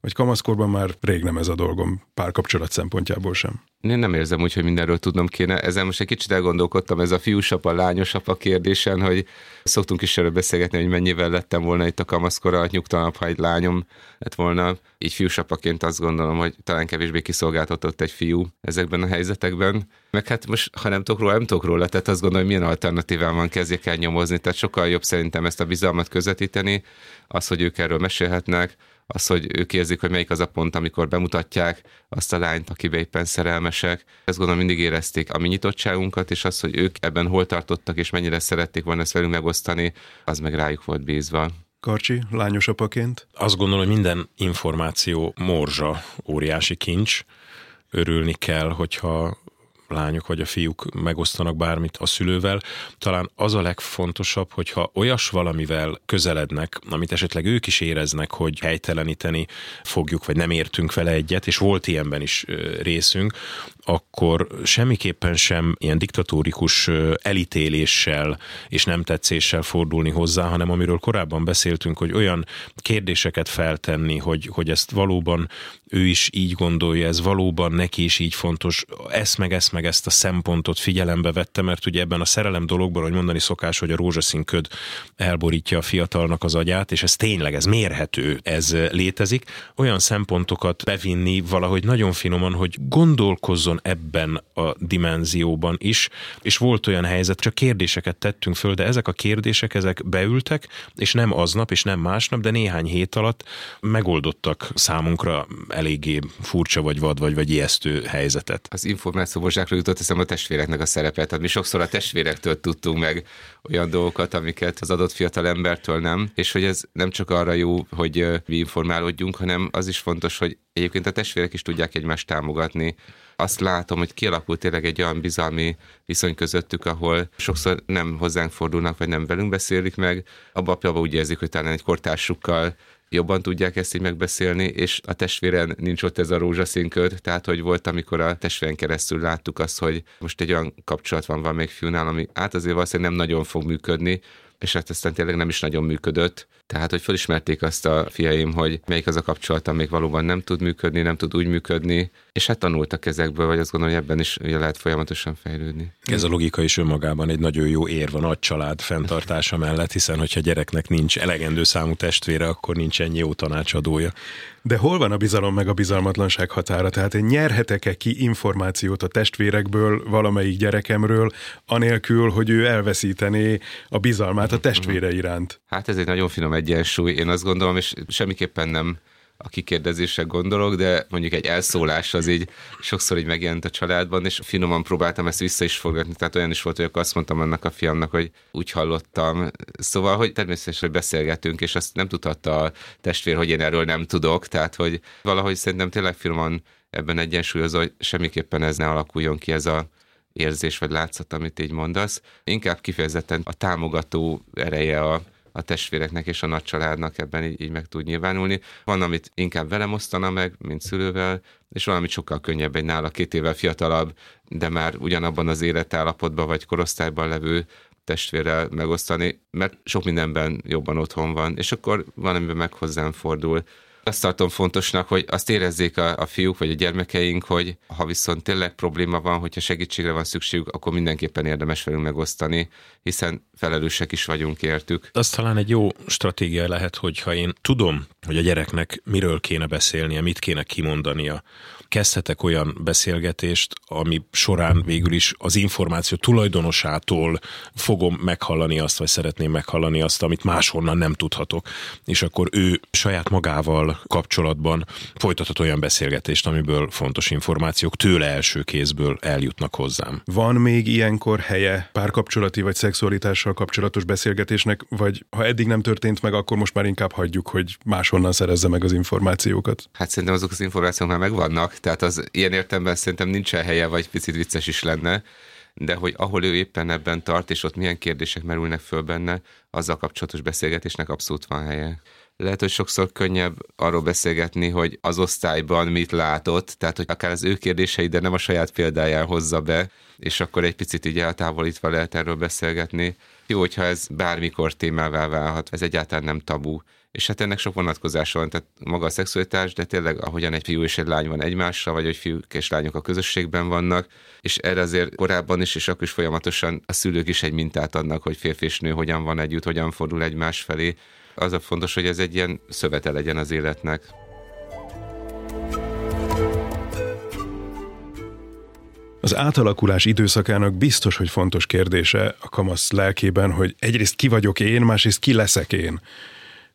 vagy 0.04 0.12
kamaszkorban 0.12 0.70
már 0.70 0.90
rég 1.00 1.22
nem 1.22 1.36
ez 1.36 1.48
a 1.48 1.54
dolgom, 1.54 2.02
párkapcsolat 2.14 2.72
szempontjából 2.72 3.34
sem. 3.34 3.62
Én 3.80 3.98
nem 3.98 4.14
érzem 4.14 4.40
úgy, 4.40 4.52
hogy 4.52 4.64
mindenről 4.64 4.98
tudnom 4.98 5.26
kéne. 5.26 5.60
Ezen 5.60 5.86
most 5.86 6.00
egy 6.00 6.06
kicsit 6.06 6.32
elgondolkodtam, 6.32 7.00
ez 7.00 7.10
a 7.10 7.18
fiúsapa, 7.18 7.72
lányosapa 7.72 8.34
kérdésen, 8.34 9.00
hogy 9.00 9.26
szoktunk 9.62 10.02
is 10.02 10.18
erről 10.18 10.30
beszélgetni, 10.30 10.78
hogy 10.78 10.88
mennyivel 10.88 11.30
lettem 11.30 11.62
volna 11.62 11.86
itt 11.86 12.00
a 12.00 12.04
kamaszkora, 12.04 12.66
nyugtalanabb, 12.70 13.16
ha 13.16 13.26
egy 13.26 13.38
lányom 13.38 13.86
lett 14.18 14.34
volna. 14.34 14.76
Így 14.98 15.12
fiúsapaként 15.12 15.82
azt 15.82 16.00
gondolom, 16.00 16.38
hogy 16.38 16.54
talán 16.64 16.86
kevésbé 16.86 17.20
kiszolgáltatott 17.20 18.00
egy 18.00 18.10
fiú 18.10 18.46
ezekben 18.60 19.02
a 19.02 19.06
helyzetekben. 19.06 19.88
Meg 20.10 20.26
hát 20.26 20.46
most, 20.46 20.76
ha 20.78 20.88
nem 20.88 21.02
tudok 21.02 21.20
róla, 21.20 21.32
nem 21.32 21.46
tudok 21.46 21.64
róla, 21.64 21.86
tehát 21.86 22.08
azt 22.08 22.20
gondolom, 22.20 22.46
hogy 22.46 22.56
milyen 22.56 22.70
alternatíván 22.70 23.34
van 23.34 23.48
kezdjék 23.48 23.86
el 23.86 23.96
nyomozni. 23.96 24.38
Tehát 24.38 24.58
sokkal 24.58 24.88
jobb 24.88 25.02
szerintem 25.02 25.46
ezt 25.46 25.60
a 25.60 25.64
bizalmat 25.64 26.08
közvetíteni, 26.08 26.82
az, 27.26 27.46
hogy 27.46 27.60
ők 27.60 27.78
erről 27.78 27.98
mesélhetnek, 27.98 28.76
az, 29.06 29.26
hogy 29.26 29.58
ők 29.58 29.72
érzik, 29.72 30.00
hogy 30.00 30.10
melyik 30.10 30.30
az 30.30 30.40
a 30.40 30.46
pont, 30.46 30.76
amikor 30.76 31.08
bemutatják 31.08 31.82
azt 32.08 32.32
a 32.32 32.38
lányt, 32.38 32.70
akibe 32.70 32.98
éppen 32.98 33.24
szerelmesek. 33.24 34.04
Ezt 34.24 34.38
gondolom 34.38 34.64
mindig 34.64 34.78
érezték 34.78 35.32
a 35.32 35.38
mi 35.38 35.48
nyitottságunkat, 35.48 36.30
és 36.30 36.44
az, 36.44 36.60
hogy 36.60 36.76
ők 36.76 36.96
ebben 37.00 37.26
hol 37.26 37.46
tartottak, 37.46 37.98
és 37.98 38.10
mennyire 38.10 38.38
szerették 38.38 38.84
volna 38.84 39.00
ezt 39.00 39.12
velünk 39.12 39.32
megosztani, 39.32 39.92
az 40.24 40.38
meg 40.38 40.54
rájuk 40.54 40.84
volt 40.84 41.04
bízva. 41.04 41.50
Karcsi, 41.80 42.22
lányos 42.30 42.68
apaként? 42.68 43.26
Azt 43.32 43.56
gondolom, 43.56 43.84
hogy 43.84 43.94
minden 43.94 44.28
információ 44.36 45.34
morzsa, 45.36 46.02
óriási 46.26 46.74
kincs. 46.74 47.20
Örülni 47.90 48.34
kell, 48.34 48.68
hogyha 48.68 49.38
lányok 49.88 50.26
vagy 50.26 50.40
a 50.40 50.44
fiúk 50.44 50.94
megosztanak 50.94 51.56
bármit 51.56 51.96
a 51.96 52.06
szülővel. 52.06 52.60
Talán 52.98 53.30
az 53.34 53.54
a 53.54 53.62
legfontosabb, 53.62 54.52
hogyha 54.52 54.90
olyas 54.94 55.28
valamivel 55.28 56.00
közelednek, 56.06 56.80
amit 56.90 57.12
esetleg 57.12 57.44
ők 57.44 57.66
is 57.66 57.80
éreznek, 57.80 58.30
hogy 58.30 58.58
helyteleníteni 58.60 59.46
fogjuk, 59.82 60.24
vagy 60.26 60.36
nem 60.36 60.50
értünk 60.50 60.94
vele 60.94 61.10
egyet, 61.10 61.46
és 61.46 61.56
volt 61.56 61.86
ilyenben 61.86 62.20
is 62.20 62.44
részünk, 62.82 63.32
akkor 63.84 64.46
semmiképpen 64.64 65.34
sem 65.34 65.74
ilyen 65.78 65.98
diktatórikus 65.98 66.90
elítéléssel 67.22 68.38
és 68.68 68.84
nem 68.84 69.02
tetszéssel 69.02 69.62
fordulni 69.62 70.10
hozzá, 70.10 70.48
hanem 70.48 70.70
amiről 70.70 70.98
korábban 70.98 71.44
beszéltünk, 71.44 71.98
hogy 71.98 72.12
olyan 72.12 72.44
kérdéseket 72.76 73.48
feltenni, 73.48 74.18
hogy, 74.18 74.48
hogy 74.52 74.70
ezt 74.70 74.90
valóban 74.90 75.48
ő 75.94 76.06
is 76.06 76.30
így 76.32 76.52
gondolja, 76.52 77.06
ez 77.06 77.22
valóban 77.22 77.72
neki 77.72 78.04
is 78.04 78.18
így 78.18 78.34
fontos, 78.34 78.84
ezt 79.10 79.38
meg 79.38 79.52
ezt 79.52 79.72
meg 79.72 79.86
ezt 79.86 80.06
a 80.06 80.10
szempontot 80.10 80.78
figyelembe 80.78 81.32
vette, 81.32 81.62
mert 81.62 81.86
ugye 81.86 82.00
ebben 82.00 82.20
a 82.20 82.24
szerelem 82.24 82.66
dologban, 82.66 83.02
hogy 83.02 83.12
mondani 83.12 83.38
szokás, 83.38 83.78
hogy 83.78 83.90
a 83.90 83.96
rózsaszín 83.96 84.44
köd 84.44 84.68
elborítja 85.16 85.78
a 85.78 85.82
fiatalnak 85.82 86.44
az 86.44 86.54
agyát, 86.54 86.92
és 86.92 87.02
ez 87.02 87.16
tényleg, 87.16 87.54
ez 87.54 87.64
mérhető, 87.64 88.40
ez 88.42 88.76
létezik. 88.90 89.44
Olyan 89.76 89.98
szempontokat 89.98 90.84
bevinni 90.84 91.40
valahogy 91.40 91.84
nagyon 91.84 92.12
finoman, 92.12 92.52
hogy 92.52 92.76
gondolkozzon 92.88 93.80
ebben 93.82 94.42
a 94.54 94.74
dimenzióban 94.78 95.76
is, 95.78 96.08
és 96.42 96.56
volt 96.56 96.86
olyan 96.86 97.04
helyzet, 97.04 97.40
csak 97.40 97.54
kérdéseket 97.54 98.16
tettünk 98.16 98.56
föl, 98.56 98.74
de 98.74 98.84
ezek 98.84 99.08
a 99.08 99.12
kérdések, 99.12 99.74
ezek 99.74 100.08
beültek, 100.08 100.68
és 100.94 101.12
nem 101.12 101.32
aznap, 101.32 101.70
és 101.70 101.82
nem 101.82 102.00
másnap, 102.00 102.40
de 102.40 102.50
néhány 102.50 102.86
hét 102.86 103.14
alatt 103.14 103.44
megoldottak 103.80 104.70
számunkra 104.74 105.46
eléggé 105.84 106.18
furcsa 106.40 106.82
vagy 106.82 107.00
vad 107.00 107.18
vagy, 107.18 107.34
vagy 107.34 107.50
ijesztő 107.50 108.02
helyzetet. 108.02 108.68
Az 108.70 108.84
információmozsákról 108.84 109.78
jutott 109.78 109.98
eszem 109.98 110.18
a 110.18 110.24
testvéreknek 110.24 110.80
a 110.80 110.86
szerepet. 110.86 111.28
Tehát 111.28 111.42
mi 111.42 111.48
sokszor 111.48 111.80
a 111.80 111.88
testvérektől 111.88 112.60
tudtunk 112.60 112.98
meg 112.98 113.26
olyan 113.68 113.90
dolgokat, 113.90 114.34
amiket 114.34 114.80
az 114.80 114.90
adott 114.90 115.12
fiatal 115.12 115.46
embertől 115.46 116.00
nem, 116.00 116.30
és 116.34 116.52
hogy 116.52 116.64
ez 116.64 116.82
nem 116.92 117.10
csak 117.10 117.30
arra 117.30 117.52
jó, 117.52 117.86
hogy 117.90 118.26
mi 118.46 118.56
informálódjunk, 118.56 119.36
hanem 119.36 119.68
az 119.72 119.88
is 119.88 119.98
fontos, 119.98 120.38
hogy 120.38 120.58
egyébként 120.72 121.06
a 121.06 121.10
testvérek 121.10 121.52
is 121.52 121.62
tudják 121.62 121.94
egymást 121.94 122.26
támogatni. 122.26 122.94
Azt 123.36 123.60
látom, 123.60 123.98
hogy 123.98 124.14
kialakult 124.14 124.60
tényleg 124.60 124.84
egy 124.84 125.02
olyan 125.02 125.20
bizalmi 125.20 125.76
viszony 126.04 126.34
közöttük, 126.34 126.86
ahol 126.86 127.28
sokszor 127.36 127.82
nem 127.86 128.16
hozzánk 128.18 128.52
fordulnak, 128.52 128.98
vagy 128.98 129.08
nem 129.08 129.26
velünk 129.26 129.48
beszélik 129.48 129.96
meg. 129.96 130.24
Abba 130.52 130.78
a 130.80 130.88
úgy 130.88 131.14
érzik, 131.14 131.38
hogy 131.38 131.48
talán 131.48 131.72
egy 131.72 131.82
kortársukkal 131.82 132.76
jobban 133.08 133.42
tudják 133.42 133.76
ezt 133.76 133.94
így 133.94 134.00
megbeszélni, 134.00 134.64
és 134.64 135.00
a 135.06 135.12
testvéren 135.12 135.74
nincs 135.78 136.02
ott 136.02 136.18
ez 136.18 136.30
a 136.30 136.38
rózsaszín 136.38 136.88
kör, 136.88 137.12
tehát 137.12 137.46
hogy 137.46 137.60
volt, 137.60 137.86
amikor 137.86 138.20
a 138.20 138.36
testvéren 138.36 138.76
keresztül 138.76 139.20
láttuk 139.20 139.58
azt, 139.58 139.78
hogy 139.78 140.02
most 140.18 140.40
egy 140.40 140.52
olyan 140.52 140.74
kapcsolat 140.84 141.26
van 141.26 141.40
valamelyik 141.42 141.70
fiúnál, 141.70 142.06
ami 142.06 142.28
át 142.32 142.54
azért 142.54 142.74
valószínűleg 142.74 143.10
nem 143.10 143.20
nagyon 143.20 143.44
fog 143.44 143.64
működni, 143.64 144.20
és 144.58 144.72
hát 144.72 144.90
aztán 144.90 145.14
tényleg 145.14 145.36
nem 145.36 145.48
is 145.48 145.60
nagyon 145.60 145.84
működött. 145.84 146.48
Tehát, 146.66 146.90
hogy 146.90 147.02
felismerték 147.02 147.62
azt 147.62 147.86
a 147.86 148.06
fiaim, 148.10 148.52
hogy 148.52 148.80
melyik 148.86 149.06
az 149.06 149.16
a 149.16 149.22
kapcsolat, 149.22 149.68
amik 149.68 149.90
valóban 149.90 150.24
nem 150.24 150.40
tud 150.40 150.60
működni, 150.60 151.02
nem 151.02 151.16
tud 151.16 151.36
úgy 151.36 151.46
működni, 151.46 152.10
és 152.32 152.46
hát 152.46 152.58
tanultak 152.58 153.06
ezekből, 153.06 153.46
vagy 153.46 153.58
azt 153.58 153.70
gondolom, 153.70 153.94
hogy 153.94 154.04
ebben 154.04 154.20
is 154.20 154.36
lehet 154.40 154.76
folyamatosan 154.76 155.34
fejlődni. 155.34 155.92
Ez 156.02 156.22
a 156.22 156.28
logika 156.28 156.62
is 156.62 156.76
önmagában 156.76 157.28
egy 157.28 157.38
nagyon 157.38 157.68
jó 157.68 157.88
érv 157.88 158.14
a 158.14 158.20
nagy 158.20 158.38
család 158.38 158.80
fenntartása 158.80 159.56
mellett, 159.56 159.92
hiszen 159.92 160.18
hogyha 160.18 160.40
gyereknek 160.40 160.88
nincs 160.88 161.18
elegendő 161.18 161.62
számú 161.62 161.94
testvére, 161.94 162.48
akkor 162.48 162.76
nincs 162.76 163.00
ennyi 163.00 163.18
jó 163.18 163.32
tanácsadója. 163.32 164.12
De 164.66 164.76
hol 164.76 164.98
van 164.98 165.12
a 165.12 165.16
bizalom 165.16 165.54
meg 165.54 165.68
a 165.68 165.72
bizalmatlanság 165.72 166.50
határa? 166.50 166.90
Tehát 166.90 167.14
én 167.14 167.24
nyerhetek-e 167.24 167.94
ki 167.94 168.22
információt 168.22 169.02
a 169.02 169.06
testvérekből, 169.06 170.02
valamelyik 170.08 170.58
gyerekemről, 170.58 171.30
anélkül, 171.66 172.30
hogy 172.30 172.50
ő 172.50 172.66
elveszítené 172.66 173.58
a 173.88 173.98
bizalmát 173.98 174.52
a 174.52 174.58
testvére 174.58 175.12
iránt? 175.12 175.60
Hát 175.66 175.88
ez 175.88 175.96
egy 175.96 176.06
nagyon 176.06 176.28
finom 176.28 176.52
egyensúly, 176.54 177.12
én 177.12 177.28
azt 177.28 177.44
gondolom, 177.44 177.76
és 177.76 177.92
semmiképpen 178.08 178.68
nem 178.68 178.98
a 179.36 179.48
kikérdezésre 179.48 180.22
gondolok, 180.22 180.74
de 180.74 181.06
mondjuk 181.08 181.32
egy 181.32 181.46
elszólás 181.46 182.14
az 182.14 182.26
így 182.26 182.48
sokszor 182.80 183.18
így 183.18 183.26
megjelent 183.26 183.64
a 183.64 183.70
családban, 183.70 184.24
és 184.24 184.40
finoman 184.42 184.82
próbáltam 184.82 185.26
ezt 185.26 185.38
vissza 185.38 185.64
is 185.64 185.76
fogadni, 185.76 186.14
tehát 186.14 186.34
olyan 186.34 186.50
is 186.50 186.62
volt, 186.62 186.76
hogy 186.76 186.84
akkor 186.84 187.02
azt 187.02 187.14
mondtam 187.14 187.40
annak 187.40 187.64
a 187.64 187.70
fiamnak, 187.70 188.10
hogy 188.10 188.30
úgy 188.50 188.70
hallottam. 188.70 189.50
Szóval, 189.78 190.16
hogy 190.16 190.32
természetesen 190.32 190.88
hogy 190.88 190.98
beszélgetünk, 190.98 191.60
és 191.60 191.74
azt 191.74 191.94
nem 191.94 192.08
tudhatta 192.08 192.60
a 192.60 192.72
testvér, 193.00 193.36
hogy 193.36 193.48
én 193.48 193.60
erről 193.60 193.84
nem 193.84 194.04
tudok, 194.04 194.46
tehát 194.46 194.74
hogy 194.74 195.00
valahogy 195.22 195.56
szerintem 195.56 195.90
tényleg 195.90 196.14
finoman 196.14 196.62
ebben 196.90 197.18
egyensúlyozó, 197.18 197.78
hogy 197.78 197.92
semmiképpen 197.98 198.62
ez 198.62 198.76
ne 198.76 198.88
alakuljon 198.88 199.38
ki 199.38 199.52
ez 199.52 199.66
a 199.66 199.88
érzés 200.32 200.78
vagy 200.78 200.90
látszat, 200.90 201.32
amit 201.32 201.60
így 201.60 201.70
mondasz. 201.70 202.22
Inkább 202.44 202.80
kifejezetten 202.80 203.40
a 203.44 203.52
támogató 203.52 204.44
ereje 204.54 205.00
a 205.00 205.22
a 205.56 205.62
testvéreknek 205.62 206.26
és 206.26 206.42
a 206.42 206.46
nagycsaládnak 206.46 207.18
ebben 207.18 207.44
így, 207.44 207.60
így 207.60 207.70
meg 207.70 207.86
tud 207.86 208.04
nyilvánulni. 208.04 208.60
Van, 208.84 209.02
amit 209.02 209.30
inkább 209.34 209.68
velem 209.68 209.92
osztana 209.92 210.30
meg, 210.30 210.54
mint 210.58 210.80
szülővel, 210.80 211.40
és 211.68 211.84
valamit 211.84 212.10
sokkal 212.10 212.40
könnyebb 212.40 212.76
egy 212.76 212.84
nála 212.84 213.08
két 213.08 213.34
évvel 213.34 213.54
fiatalabb, 213.54 214.16
de 214.48 214.68
már 214.68 214.96
ugyanabban 214.96 215.48
az 215.48 215.60
életállapotban 215.60 216.46
vagy 216.46 216.66
korosztályban 216.66 217.28
levő 217.28 217.66
testvérrel 218.04 218.68
megosztani, 218.70 219.40
mert 219.50 219.78
sok 219.84 220.04
mindenben 220.04 220.62
jobban 220.66 220.98
otthon 220.98 221.32
van, 221.32 221.56
és 221.56 221.72
akkor 221.72 222.04
van, 222.14 222.36
amiben 222.36 222.56
meg 222.56 222.72
hozzám 222.72 223.12
fordul 223.12 223.62
azt 224.04 224.22
tartom 224.22 224.48
fontosnak, 224.48 225.08
hogy 225.08 225.24
azt 225.28 225.50
érezzék 225.50 225.98
a, 225.98 226.16
a 226.16 226.26
fiúk 226.26 226.58
vagy 226.58 226.70
a 226.70 226.74
gyermekeink, 226.74 227.44
hogy 227.44 227.76
ha 227.86 228.04
viszont 228.04 228.42
tényleg 228.42 228.74
probléma 228.74 229.20
van, 229.20 229.38
hogyha 229.38 229.60
segítségre 229.60 230.12
van 230.12 230.24
szükségük, 230.24 230.68
akkor 230.68 230.92
mindenképpen 230.92 231.46
érdemes 231.46 231.84
velünk 231.84 232.02
megosztani, 232.02 232.68
hiszen 233.02 233.46
felelősek 233.56 234.12
is 234.12 234.24
vagyunk 234.24 234.62
értük. 234.62 235.08
Az 235.12 235.30
talán 235.30 235.56
egy 235.56 235.68
jó 235.68 235.88
stratégia 236.06 236.68
lehet, 236.68 236.96
hogyha 236.96 237.34
én 237.34 237.52
tudom, 237.60 238.06
hogy 238.26 238.36
a 238.36 238.40
gyereknek 238.40 239.02
miről 239.04 239.40
kéne 239.40 239.66
beszélnie, 239.66 240.20
mit 240.20 240.38
kéne 240.38 240.62
kimondania, 240.62 241.42
kezdhetek 241.88 242.42
olyan 242.42 242.80
beszélgetést, 242.84 243.74
ami 243.86 244.22
során 244.30 244.82
végül 244.86 245.12
is 245.12 245.34
az 245.38 245.56
információ 245.56 246.16
tulajdonosától 246.16 247.38
fogom 247.74 248.14
meghallani 248.14 248.78
azt, 248.78 248.98
vagy 248.98 249.08
szeretném 249.08 249.50
meghallani 249.50 250.00
azt, 250.00 250.22
amit 250.22 250.44
máshonnan 250.44 250.98
nem 250.98 251.12
tudhatok. 251.12 251.68
És 252.04 252.22
akkor 252.22 252.48
ő 252.52 252.80
saját 252.90 253.30
magával 253.30 254.00
kapcsolatban 254.06 254.86
folytathat 255.14 255.58
olyan 255.58 255.80
beszélgetést, 255.80 256.46
amiből 256.46 256.90
fontos 256.90 257.30
információk 257.30 257.96
tőle 257.96 258.26
első 258.26 258.62
kézből 258.62 259.18
eljutnak 259.20 259.74
hozzám. 259.74 260.22
Van 260.24 260.54
még 260.54 260.86
ilyenkor 260.86 261.40
helye 261.40 261.88
párkapcsolati 261.92 262.60
vagy 262.60 262.74
szexualitással 262.74 263.54
kapcsolatos 263.54 264.04
beszélgetésnek, 264.04 264.84
vagy 264.88 265.24
ha 265.30 265.44
eddig 265.44 265.66
nem 265.66 265.80
történt 265.82 266.22
meg, 266.22 266.34
akkor 266.34 266.56
most 266.56 266.74
már 266.74 266.84
inkább 266.84 267.12
hagyjuk, 267.12 267.48
hogy 267.48 267.76
máshonnan 267.84 268.32
szerezze 268.32 268.68
meg 268.68 268.84
az 268.84 268.92
információkat? 268.92 269.88
Hát 269.92 270.10
szerintem 270.10 270.34
azok 270.34 270.50
az 270.50 270.60
információk 270.60 271.08
már 271.08 271.18
megvannak, 271.18 271.73
tehát 271.80 272.02
az 272.02 272.24
ilyen 272.30 272.52
értemben 272.52 272.94
szerintem 272.94 273.28
nincsen 273.28 273.64
helye, 273.64 273.86
vagy 273.86 274.08
picit 274.08 274.34
vicces 274.34 274.66
is 274.66 274.82
lenne, 274.82 275.22
de 275.74 275.94
hogy 275.94 276.14
ahol 276.16 276.44
ő 276.44 276.54
éppen 276.54 276.90
ebben 276.90 277.22
tart, 277.22 277.50
és 277.50 277.62
ott 277.62 277.76
milyen 277.76 277.98
kérdések 277.98 278.42
merülnek 278.42 278.80
föl 278.80 279.02
benne, 279.02 279.40
azzal 279.70 279.96
kapcsolatos 279.96 280.40
beszélgetésnek 280.40 281.08
abszolút 281.08 281.44
van 281.46 281.64
helye. 281.64 282.00
Lehet, 282.36 282.60
hogy 282.60 282.70
sokszor 282.70 283.12
könnyebb 283.12 283.56
arról 283.76 284.02
beszélgetni, 284.02 284.68
hogy 284.68 284.98
az 285.00 285.18
osztályban 285.18 285.86
mit 285.86 286.12
látott, 286.12 286.74
tehát 286.78 286.96
hogy 286.96 287.06
akár 287.08 287.30
az 287.30 287.44
ő 287.44 287.54
kérdései, 287.56 288.06
de 288.06 288.20
nem 288.20 288.32
a 288.32 288.38
saját 288.38 288.70
példáján 288.70 289.26
hozza 289.26 289.60
be, 289.60 289.90
és 290.16 290.40
akkor 290.40 290.64
egy 290.64 290.74
picit 290.74 291.04
így 291.04 291.18
eltávolítva 291.18 291.88
lehet 291.88 292.14
erről 292.14 292.34
beszélgetni. 292.34 293.16
Jó, 293.46 293.58
hogyha 293.58 293.82
ez 293.82 294.06
bármikor 294.10 294.72
témává 294.72 295.26
válhat, 295.26 295.68
ez 295.72 295.82
egyáltalán 295.82 296.24
nem 296.24 296.40
tabu 296.40 296.80
és 297.14 297.26
hát 297.26 297.40
ennek 297.40 297.58
sok 297.58 297.74
vonatkozása 297.74 298.38
van, 298.38 298.50
tehát 298.50 298.66
maga 298.84 299.06
a 299.06 299.10
szexualitás, 299.10 299.72
de 299.72 299.84
tényleg 299.84 300.24
ahogyan 300.24 300.52
egy 300.52 300.64
fiú 300.64 300.82
és 300.82 300.98
egy 300.98 301.06
lány 301.06 301.28
van 301.28 301.42
egymással, 301.42 301.94
vagy 301.94 302.04
hogy 302.04 302.16
fiúk 302.16 302.54
és 302.54 302.68
lányok 302.68 302.94
a 302.94 303.00
közösségben 303.00 303.68
vannak, 303.68 304.06
és 304.40 304.56
erre 304.56 304.80
azért 304.80 305.14
korábban 305.14 305.60
is, 305.60 305.74
és 305.74 305.88
akkor 305.88 306.02
is 306.02 306.10
folyamatosan 306.10 306.82
a 306.86 306.92
szülők 306.92 307.28
is 307.28 307.42
egy 307.42 307.52
mintát 307.52 307.94
adnak, 307.94 308.22
hogy 308.22 308.36
férfi 308.36 308.64
és 308.64 308.80
nő 308.80 308.90
hogyan 308.90 309.24
van 309.24 309.38
együtt, 309.38 309.64
hogyan 309.64 309.90
fordul 309.90 310.22
egymás 310.22 310.60
felé. 310.60 310.94
Az 311.34 311.52
a 311.52 311.60
fontos, 311.60 311.94
hogy 311.94 312.06
ez 312.06 312.18
egy 312.18 312.34
ilyen 312.34 312.60
szövete 312.68 313.10
legyen 313.10 313.36
az 313.36 313.50
életnek. 313.50 314.02
Az 319.20 319.36
átalakulás 319.36 320.04
időszakának 320.04 320.74
biztos, 320.74 321.16
hogy 321.16 321.28
fontos 321.28 321.66
kérdése 321.66 322.36
a 322.40 322.48
kamasz 322.48 322.90
lelkében, 322.90 323.52
hogy 323.52 323.74
egyrészt 323.78 324.14
ki 324.14 324.28
vagyok 324.28 324.60
én, 324.60 324.82
másrészt 324.82 325.18
ki 325.18 325.32
leszek 325.32 325.72
én 325.72 326.00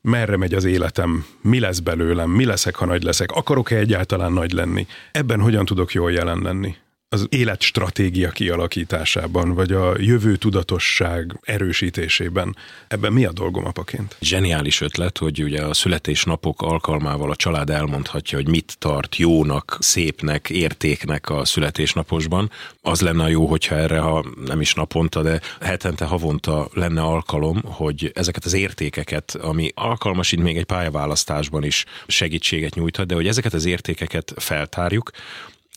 merre 0.01 0.37
megy 0.37 0.53
az 0.53 0.63
életem, 0.63 1.25
mi 1.41 1.59
lesz 1.59 1.79
belőlem, 1.79 2.29
mi 2.29 2.45
leszek, 2.45 2.75
ha 2.75 2.85
nagy 2.85 3.03
leszek, 3.03 3.31
akarok-e 3.31 3.75
egyáltalán 3.75 4.33
nagy 4.33 4.51
lenni, 4.51 4.87
ebben 5.11 5.41
hogyan 5.41 5.65
tudok 5.65 5.93
jól 5.93 6.11
jelen 6.11 6.41
lenni 6.41 6.75
az 7.11 7.27
életstratégia 7.29 8.29
kialakításában, 8.29 9.53
vagy 9.53 9.71
a 9.71 9.93
jövő 9.97 10.35
tudatosság 10.35 11.39
erősítésében. 11.41 12.55
Ebben 12.87 13.13
mi 13.13 13.25
a 13.25 13.31
dolgom 13.31 13.65
apaként? 13.65 14.15
Zseniális 14.21 14.81
ötlet, 14.81 15.17
hogy 15.17 15.43
ugye 15.43 15.63
a 15.63 15.73
születésnapok 15.73 16.61
alkalmával 16.61 17.31
a 17.31 17.35
család 17.35 17.69
elmondhatja, 17.69 18.37
hogy 18.37 18.47
mit 18.47 18.75
tart 18.79 19.15
jónak, 19.15 19.77
szépnek, 19.79 20.49
értéknek 20.49 21.29
a 21.29 21.45
születésnaposban. 21.45 22.51
Az 22.81 23.01
lenne 23.01 23.23
a 23.23 23.27
jó, 23.27 23.45
hogyha 23.45 23.75
erre, 23.75 23.99
ha 23.99 24.25
nem 24.45 24.61
is 24.61 24.73
naponta, 24.73 25.21
de 25.21 25.41
hetente, 25.59 26.05
havonta 26.05 26.69
lenne 26.73 27.01
alkalom, 27.01 27.61
hogy 27.63 28.11
ezeket 28.13 28.45
az 28.45 28.53
értékeket, 28.53 29.35
ami 29.41 29.71
alkalmasít 29.73 30.41
még 30.41 30.57
egy 30.57 30.65
pályaválasztásban 30.65 31.63
is 31.63 31.85
segítséget 32.07 32.75
nyújthat, 32.75 33.07
de 33.07 33.13
hogy 33.13 33.27
ezeket 33.27 33.53
az 33.53 33.65
értékeket 33.65 34.33
feltárjuk, 34.37 35.11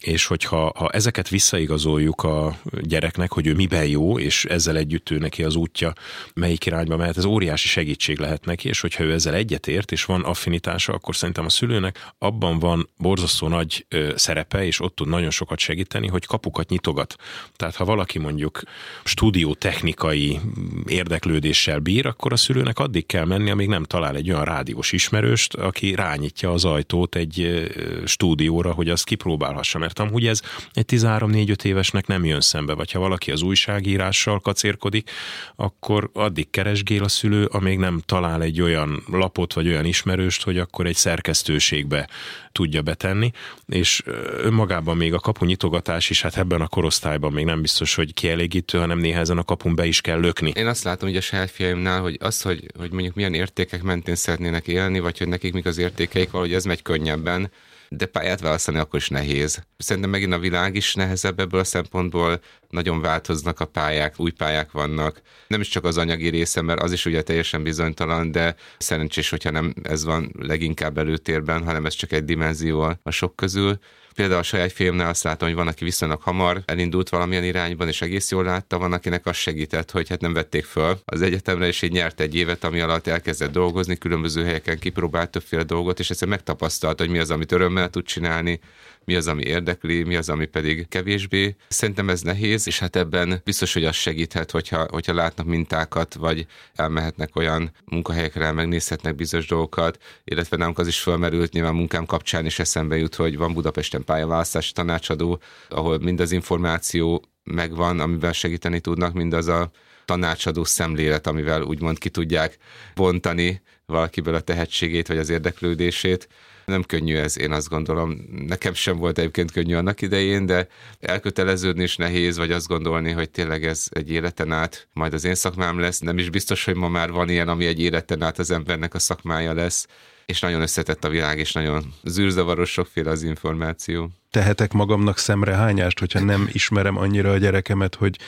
és 0.03 0.27
hogyha 0.27 0.73
ha 0.77 0.89
ezeket 0.91 1.29
visszaigazoljuk 1.29 2.23
a 2.23 2.59
gyereknek, 2.81 3.33
hogy 3.33 3.47
ő 3.47 3.55
miben 3.55 3.87
jó, 3.87 4.19
és 4.19 4.45
ezzel 4.45 4.77
együtt 4.77 5.11
ő 5.11 5.19
neki 5.19 5.43
az 5.43 5.55
útja 5.55 5.93
melyik 6.35 6.67
irányba 6.67 6.97
mehet, 6.97 7.17
ez 7.17 7.25
óriási 7.25 7.69
segítség 7.69 8.19
lehet 8.19 8.45
neki, 8.45 8.69
és 8.69 8.81
hogyha 8.81 9.05
ő 9.05 9.13
ezzel 9.13 9.35
egyetért, 9.35 9.93
és 9.93 10.05
van 10.05 10.23
affinitása, 10.23 10.93
akkor 10.93 11.17
szerintem 11.17 11.45
a 11.45 11.49
szülőnek 11.49 12.11
abban 12.19 12.59
van 12.59 12.89
borzasztó 12.97 13.49
nagy 13.49 13.87
szerepe, 14.15 14.65
és 14.65 14.81
ott 14.81 14.95
tud 14.95 15.09
nagyon 15.09 15.31
sokat 15.31 15.59
segíteni, 15.59 16.09
hogy 16.09 16.27
kapukat 16.27 16.69
nyitogat. 16.69 17.15
Tehát 17.57 17.77
ha 17.77 17.85
valaki 17.85 18.19
mondjuk 18.19 18.63
stúdió 19.05 19.55
technikai 19.55 20.41
érdeklődéssel 20.87 21.79
bír, 21.79 22.07
akkor 22.07 22.33
a 22.33 22.37
szülőnek 22.37 22.79
addig 22.79 23.07
kell 23.07 23.25
menni, 23.25 23.51
amíg 23.51 23.69
nem 23.69 23.85
talál 23.85 24.17
egy 24.17 24.31
olyan 24.31 24.45
rádiós 24.45 24.93
ismerőst, 24.93 25.55
aki 25.55 25.95
rányitja 25.95 26.53
az 26.53 26.65
ajtót 26.65 27.15
egy 27.15 27.71
stúdióra, 28.05 28.73
hogy 28.73 28.89
azt 28.89 29.05
kipróbálhassa, 29.05 29.79
mert 29.79 29.92
mert 29.99 30.11
amúgy 30.11 30.27
ez 30.27 30.41
egy 30.73 30.85
13-4-5 30.89 31.65
évesnek 31.65 32.07
nem 32.07 32.25
jön 32.25 32.41
szembe, 32.41 32.75
vagy 32.75 32.93
ha 32.93 32.99
valaki 32.99 33.31
az 33.31 33.43
újságírással 33.43 34.41
kacérkodik, 34.41 35.11
akkor 35.57 36.11
addig 36.13 36.51
keresgél 36.51 37.03
a 37.03 37.09
szülő, 37.09 37.45
amíg 37.45 37.79
nem 37.79 38.01
talál 38.07 38.43
egy 38.43 38.61
olyan 38.61 39.03
lapot, 39.07 39.53
vagy 39.53 39.69
olyan 39.69 39.85
ismerőst, 39.85 40.43
hogy 40.43 40.59
akkor 40.59 40.87
egy 40.87 40.97
szerkesztőségbe 40.97 42.09
tudja 42.53 42.83
betenni, 42.83 43.31
és 43.67 44.03
önmagában 44.37 44.97
még 44.97 45.15
a 45.15 45.19
kapu 45.19 45.45
nyitogatás 45.45 46.11
is, 46.11 46.23
hát 46.23 46.37
ebben 46.37 46.61
a 46.61 46.69
korosztályban 46.69 47.33
még 47.33 47.45
nem 47.45 47.61
biztos, 47.61 47.95
hogy 47.95 48.15
kielégítő, 48.15 48.79
hanem 48.79 48.99
néha 48.99 49.21
ezen 49.21 49.39
a 49.39 49.45
kapun 49.45 49.75
be 49.75 49.87
is 49.87 50.01
kell 50.01 50.21
lökni. 50.21 50.53
Én 50.55 50.67
azt 50.67 50.85
látom, 50.85 51.09
hogy 51.09 51.19
a 51.19 51.21
saját 51.21 51.51
fiaimnál, 51.51 52.01
hogy 52.01 52.17
az, 52.21 52.43
hogy, 52.43 52.67
hogy 52.77 52.93
mondjuk 52.93 53.15
milyen 53.15 53.35
értékek 53.35 53.83
mentén 53.83 54.15
szeretnének 54.15 54.67
élni, 54.69 55.01
vagy 55.01 55.19
hogy 55.19 55.29
nekik 55.29 55.53
mik 55.53 55.67
az 55.67 55.79
értékeik, 55.79 56.31
valahogy 56.31 56.55
ez 56.55 56.65
megy 56.65 56.83
könnyebben, 56.83 57.51
de 57.97 58.07
pályát 58.07 58.41
választani 58.41 58.79
akkor 58.79 58.99
is 58.99 59.09
nehéz. 59.09 59.63
Szerintem 59.77 60.11
megint 60.11 60.33
a 60.33 60.39
világ 60.39 60.75
is 60.75 60.95
nehezebb 60.95 61.41
ebből 61.41 61.61
a 61.61 61.65
szempontból, 61.65 62.41
nagyon 62.69 63.01
változnak 63.01 63.61
a 63.61 63.65
pályák, 63.65 64.21
új 64.21 64.31
pályák 64.31 64.71
vannak. 64.71 65.23
Nem 65.47 65.61
is 65.61 65.69
csak 65.69 65.85
az 65.85 65.99
anyagi 65.99 66.29
része, 66.29 66.63
mert 66.63 66.81
az 66.81 66.93
is 66.93 67.05
ugye 67.05 67.23
teljesen 67.23 67.63
bizonytalan, 67.63 68.31
de 68.31 68.55
szerencsés, 68.79 69.31
hogyha 69.31 69.51
nem 69.51 69.75
ez 69.83 70.05
van 70.05 70.33
leginkább 70.39 70.99
előtérben, 70.99 71.65
hanem 71.65 71.87
ez 71.87 71.95
csak 71.95 72.13
egy 72.13 72.25
dimenzió 72.25 72.81
a 73.03 73.11
sok 73.11 73.37
közül. 73.37 73.79
Például 74.15 74.41
a 74.41 74.43
saját 74.43 74.73
filmnél 74.73 75.07
azt 75.07 75.23
látom, 75.23 75.49
hogy 75.49 75.57
van, 75.57 75.67
aki 75.67 75.85
viszonylag 75.85 76.23
hamar 76.23 76.63
elindult 76.65 77.09
valamilyen 77.09 77.45
irányban, 77.45 77.89
és 77.89 78.03
egész 78.03 78.31
jól 78.31 78.45
látta, 78.45 78.79
van, 78.79 78.93
akinek 78.93 79.27
az 79.27 79.37
segített, 79.37 79.91
hogy 79.91 80.09
hát 80.09 80.21
nem 80.21 80.33
vették 80.33 80.65
föl 80.65 80.99
az 81.05 81.23
egyetemre, 81.23 81.67
és 81.67 81.83
így 81.83 81.93
nyert 81.93 82.21
egy 82.21 82.35
évet, 82.35 82.65
ami 82.65 82.81
alatt 82.81 83.07
elkezdett 83.07 83.53
dolgozni, 83.53 83.97
különböző 83.97 84.45
helyeken 84.45 84.79
kipróbált 84.79 85.31
többféle 85.31 85.63
dolgot, 85.63 85.99
és 85.99 86.11
ezt 86.11 86.27
megtapasztalt, 86.27 86.99
hogy 86.99 87.09
mi 87.09 87.19
az, 87.19 87.31
amit 87.31 87.53
örömmel 87.53 87.91
tud 87.91 88.05
csinálni, 88.05 88.61
mi 89.05 89.15
az, 89.15 89.29
ami 89.29 89.43
érdekli, 89.43 90.03
mi 90.03 90.17
az, 90.17 90.29
ami 90.29 90.47
pedig 90.47 90.89
kevésbé. 90.89 91.57
Szerintem 91.69 92.09
ez 92.09 92.21
nehéz, 92.21 92.67
és 92.67 92.79
hát 92.79 92.97
ebben 92.97 93.41
biztos, 93.45 93.73
hogy 93.73 93.85
az 93.85 93.95
segíthet, 93.95 94.51
hogyha, 94.51 94.87
hogyha 94.91 95.15
látnak 95.15 95.47
mintákat, 95.47 96.15
vagy 96.15 96.47
elmehetnek 96.75 97.37
olyan 97.37 97.71
munkahelyekre, 97.85 98.53
megnézhetnek 98.53 99.15
bizonyos 99.15 99.47
dolgokat, 99.47 99.99
illetve 100.25 100.57
nálunk 100.57 100.79
az 100.79 100.87
is 100.87 101.01
felmerült, 101.01 101.53
nyilván 101.53 101.75
munkám 101.75 102.07
kapcsán 102.07 102.47
is 102.47 102.59
eszembe 102.59 102.97
jut, 102.97 103.15
hogy 103.15 103.37
van 103.37 103.53
Budapesten 103.53 104.05
pályaválasztási 104.05 104.73
tanácsadó, 104.73 105.41
ahol 105.69 105.99
mind 105.99 106.21
az 106.21 106.33
információ 106.33 107.25
megvan, 107.45 108.01
amivel 108.01 108.33
segíteni 108.33 108.81
tudnak, 108.81 109.13
mind 109.13 109.33
az 109.33 109.49
a 109.49 109.71
tanácsadó 110.05 110.65
szemlélet, 110.65 111.27
amivel 111.27 111.63
úgymond 111.63 111.99
ki 111.99 112.09
tudják 112.09 112.57
bontani 112.95 113.63
valakiből 113.87 114.35
a 114.35 114.41
tehetségét 114.41 115.09
vagy 115.09 115.19
az 115.19 115.29
érdeklődését. 115.29 116.29
Nem 116.73 116.83
könnyű 116.83 117.17
ez, 117.17 117.39
én 117.39 117.53
azt 117.53 117.69
gondolom. 117.69 118.29
Nekem 118.47 118.75
sem 118.75 118.97
volt 118.97 119.19
egyébként 119.19 119.51
könnyű 119.51 119.75
annak 119.75 120.01
idején, 120.01 120.47
de 120.47 120.69
elköteleződni 121.01 121.83
is 121.83 121.97
nehéz, 121.97 122.37
vagy 122.37 122.53
azt 122.53 122.69
gondolni, 122.69 123.11
hogy 123.11 123.31
tényleg 123.31 123.65
ez 123.65 123.87
egy 123.91 124.11
életen 124.11 124.53
át 124.53 124.89
majd 124.93 125.13
az 125.15 125.25
én 125.25 125.35
szakmám 125.35 125.79
lesz. 125.79 125.99
Nem 125.99 126.19
is 126.19 126.31
biztos, 126.31 126.65
hogy 126.65 126.75
ma 126.75 126.89
már 126.89 127.11
van 127.11 127.29
ilyen, 127.29 127.49
ami 127.49 127.67
egy 127.67 127.81
életen 127.81 128.23
át 128.23 128.39
az 128.39 128.51
embernek 128.51 128.95
a 128.95 128.99
szakmája 128.99 129.53
lesz 129.55 129.87
és 130.27 130.41
nagyon 130.41 130.61
összetett 130.61 131.05
a 131.05 131.09
világ, 131.09 131.39
és 131.39 131.53
nagyon 131.53 131.95
zűrzavaros 132.05 132.71
sokféle 132.71 133.11
az 133.11 133.23
információ. 133.23 134.11
Tehetek 134.31 134.73
magamnak 134.73 135.19
szemrehányást, 135.19 135.99
hogyha 135.99 136.21
nem 136.21 136.49
ismerem 136.53 136.97
annyira 136.97 137.31
a 137.31 137.37
gyerekemet, 137.37 137.95
hogy 137.95 138.19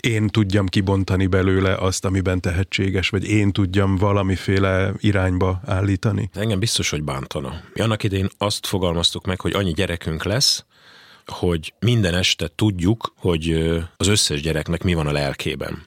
én 0.00 0.28
tudjam 0.28 0.66
kibontani 0.66 1.26
belőle 1.26 1.74
azt, 1.74 2.04
amiben 2.04 2.40
tehetséges, 2.40 3.08
vagy 3.08 3.28
én 3.28 3.52
tudjam 3.52 3.96
valamiféle 3.96 4.92
irányba 4.98 5.60
állítani? 5.66 6.30
Engem 6.34 6.58
biztos, 6.58 6.90
hogy 6.90 7.02
bántana. 7.02 7.60
Annak 7.74 8.02
idején 8.02 8.28
azt 8.38 8.66
fogalmaztuk 8.66 9.26
meg, 9.26 9.40
hogy 9.40 9.52
annyi 9.52 9.72
gyerekünk 9.72 10.24
lesz, 10.24 10.64
hogy 11.26 11.74
minden 11.78 12.14
este 12.14 12.50
tudjuk, 12.54 13.12
hogy 13.16 13.50
az 13.96 14.06
összes 14.06 14.40
gyereknek 14.40 14.82
mi 14.82 14.94
van 14.94 15.06
a 15.06 15.12
lelkében. 15.12 15.86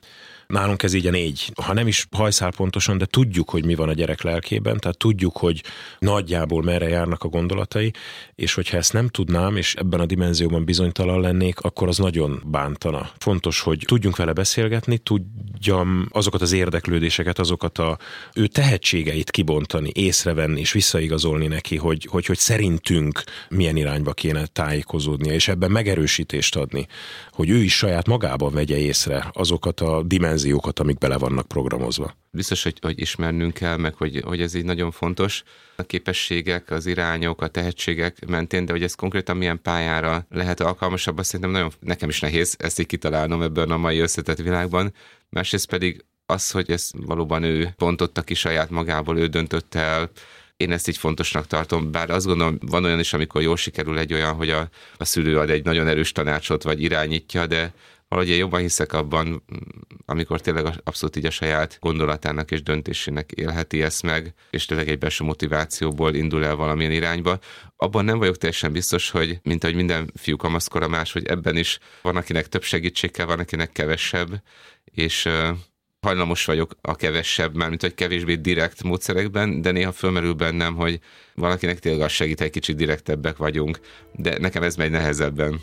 Nálunk 0.54 0.84
ez 0.84 0.94
így 0.94 1.08
a 1.08 1.12
négy. 1.12 1.52
Ha 1.62 1.74
nem 1.74 1.88
is 1.88 2.08
hajszál 2.12 2.52
pontosan, 2.52 2.98
de 2.98 3.06
tudjuk, 3.06 3.50
hogy 3.50 3.66
mi 3.66 3.76
van 3.76 3.90
a 3.90 3.94
gyerek 3.94 4.22
lelkében, 4.22 4.78
tehát 4.78 4.98
tudjuk, 4.98 5.38
hogy 5.38 5.64
nagyjából 6.00 6.64
merre 6.64 6.88
járnak 6.88 7.24
a 7.24 7.28
gondolatai, 7.28 7.94
és 8.36 8.54
hogyha 8.54 8.78
ezt 8.78 8.94
nem 8.94 9.08
tudnám, 9.08 9.58
és 9.58 9.76
ebben 9.76 10.00
a 10.00 10.06
dimenzióban 10.06 10.66
bizonytalan 10.66 11.22
lennék, 11.22 11.60
akkor 11.60 11.88
az 11.88 11.98
nagyon 11.98 12.44
bántana. 12.46 13.10
Fontos, 13.18 13.60
hogy 13.60 13.84
tudjunk 13.88 14.16
vele 14.16 14.34
beszélgetni, 14.34 14.98
tudjam 14.98 16.08
azokat 16.10 16.42
az 16.42 16.52
érdeklődéseket, 16.52 17.40
azokat 17.40 17.78
a 17.78 17.98
ő 18.34 18.48
tehetségeit 18.48 19.32
kibontani, 19.32 19.90
észrevenni 19.94 20.60
és 20.60 20.72
visszaigazolni 20.72 21.48
neki, 21.48 21.78
hogy, 21.78 22.08
hogy, 22.10 22.26
hogy 22.26 22.38
szerintünk 22.38 23.24
milyen 23.50 23.76
irányba 23.76 24.14
kéne 24.14 24.46
tájékozódnia, 24.46 25.34
és 25.34 25.48
ebben 25.48 25.72
megerősítést 25.72 26.56
adni, 26.56 26.88
hogy 27.32 27.50
ő 27.50 27.64
is 27.64 27.78
saját 27.78 28.08
magában 28.08 28.54
vegye 28.54 28.78
észre 28.78 29.30
azokat 29.34 29.80
a 29.80 30.04
dimenziókat, 30.04 30.42
dimenziókat, 30.44 30.80
amik 30.80 30.98
bele 30.98 31.18
vannak 31.18 31.48
programozva. 31.48 32.16
Biztos, 32.32 32.64
hogy, 32.64 32.78
hogy 32.82 33.00
ismernünk 33.00 33.54
kell, 33.54 33.78
meg 33.78 33.94
hogy, 33.94 34.22
hogy 34.26 34.42
ez 34.42 34.54
így 34.54 34.64
nagyon 34.64 34.92
fontos. 34.92 35.44
A 35.76 35.84
képességek, 35.84 36.72
az 36.72 36.86
irányok, 36.86 37.42
a 37.42 37.48
tehetségek 37.48 38.26
mentén, 38.28 38.66
de 38.66 38.72
hogy 38.72 38.84
ez 38.84 38.96
konkrétan 38.96 39.38
milyen 39.38 39.62
pályára 39.62 40.26
lehet 40.30 40.60
alkalmasabb, 40.60 41.18
azt 41.18 41.30
szerintem 41.30 41.52
nagyon 41.52 41.72
nekem 41.80 42.10
is 42.10 42.20
nehéz 42.20 42.56
ezt 42.60 42.80
így 42.80 42.86
kitalálnom 42.86 43.42
ebben 43.42 43.72
a 43.72 43.78
mai 43.78 44.00
összetett 44.00 44.38
világban. 44.38 44.94
Másrészt 45.30 45.70
pedig 45.70 46.06
az, 46.26 46.52
hogy 46.52 46.72
ez 46.72 46.90
valóban 46.94 47.44
ő 47.44 47.74
pontotta 47.78 48.22
ki 48.22 48.34
saját 48.34 48.70
magából, 48.70 49.18
ő 49.18 49.28
döntött 49.28 49.76
el, 49.76 50.12
én 50.58 50.72
ezt 50.72 50.88
így 50.88 50.98
fontosnak 50.98 51.48
tartom, 51.48 51.92
bár 51.92 52.10
azt 52.10 52.26
gondolom, 52.26 52.58
van 52.62 52.84
olyan 52.84 53.00
is, 53.00 53.14
amikor 53.14 53.42
jól 53.42 53.58
sikerül 53.58 53.98
egy 53.98 54.14
olyan, 54.14 54.34
hogy 54.34 54.50
a, 54.50 54.70
a 54.98 55.06
szülő 55.06 55.40
ad 55.40 55.50
egy 55.50 55.64
nagyon 55.64 55.88
erős 55.88 56.12
tanácsot, 56.12 56.64
vagy 56.64 56.82
irányítja, 56.82 57.48
de 57.48 57.74
valahogy 58.14 58.34
én 58.34 58.40
jobban 58.40 58.62
hiszek 58.62 58.94
abban, 58.94 59.44
amikor 60.06 60.42
tényleg 60.42 60.66
abszolút 60.84 61.16
így 61.16 61.26
a 61.26 61.30
saját 61.30 61.78
gondolatának 61.80 62.52
és 62.52 62.64
döntésének 62.64 63.32
élheti 63.32 63.82
ezt 63.82 64.04
meg, 64.04 64.34
és 64.50 64.66
tényleg 64.66 64.90
egy 64.90 64.98
belső 64.98 65.24
motivációból 65.24 66.16
indul 66.16 66.46
el 66.46 66.56
valamilyen 66.56 66.92
irányba. 66.92 67.40
Abban 67.76 68.06
nem 68.06 68.18
vagyok 68.18 68.38
teljesen 68.38 68.72
biztos, 68.72 69.10
hogy 69.10 69.40
mint 69.44 69.64
ahogy 69.64 69.76
minden 69.76 70.12
fiú 70.16 70.36
kamaszkora 70.36 70.88
más, 70.88 71.12
hogy 71.12 71.26
ebben 71.26 71.58
is 71.58 71.80
van, 72.02 72.16
akinek 72.16 72.48
több 72.48 72.64
segítség 72.64 73.12
kell, 73.12 73.26
van, 73.26 73.40
akinek 73.40 73.72
kevesebb, 73.72 74.44
és 74.84 75.30
hajlamos 76.02 76.46
vagyok 76.46 76.78
a 76.82 76.96
kevesebb, 76.96 77.56
mármint 77.56 77.82
hogy 77.82 77.96
kevésbé 77.96 78.36
direkt 78.36 78.84
módszerekben, 78.84 79.62
de 79.62 79.72
néha 79.72 79.92
fölmerül 79.92 80.34
bennem, 80.34 80.76
hogy 80.76 81.00
valakinek 81.36 81.80
tényleg 81.80 82.02
az 82.02 82.12
segít, 82.12 82.42
egy 82.42 82.52
kicsit 82.52 82.76
direktebbek 82.76 83.38
vagyunk, 83.38 83.80
de 84.12 84.38
nekem 84.40 84.64
ez 84.64 84.76
megy 84.76 84.92
nehezebben. 84.92 85.62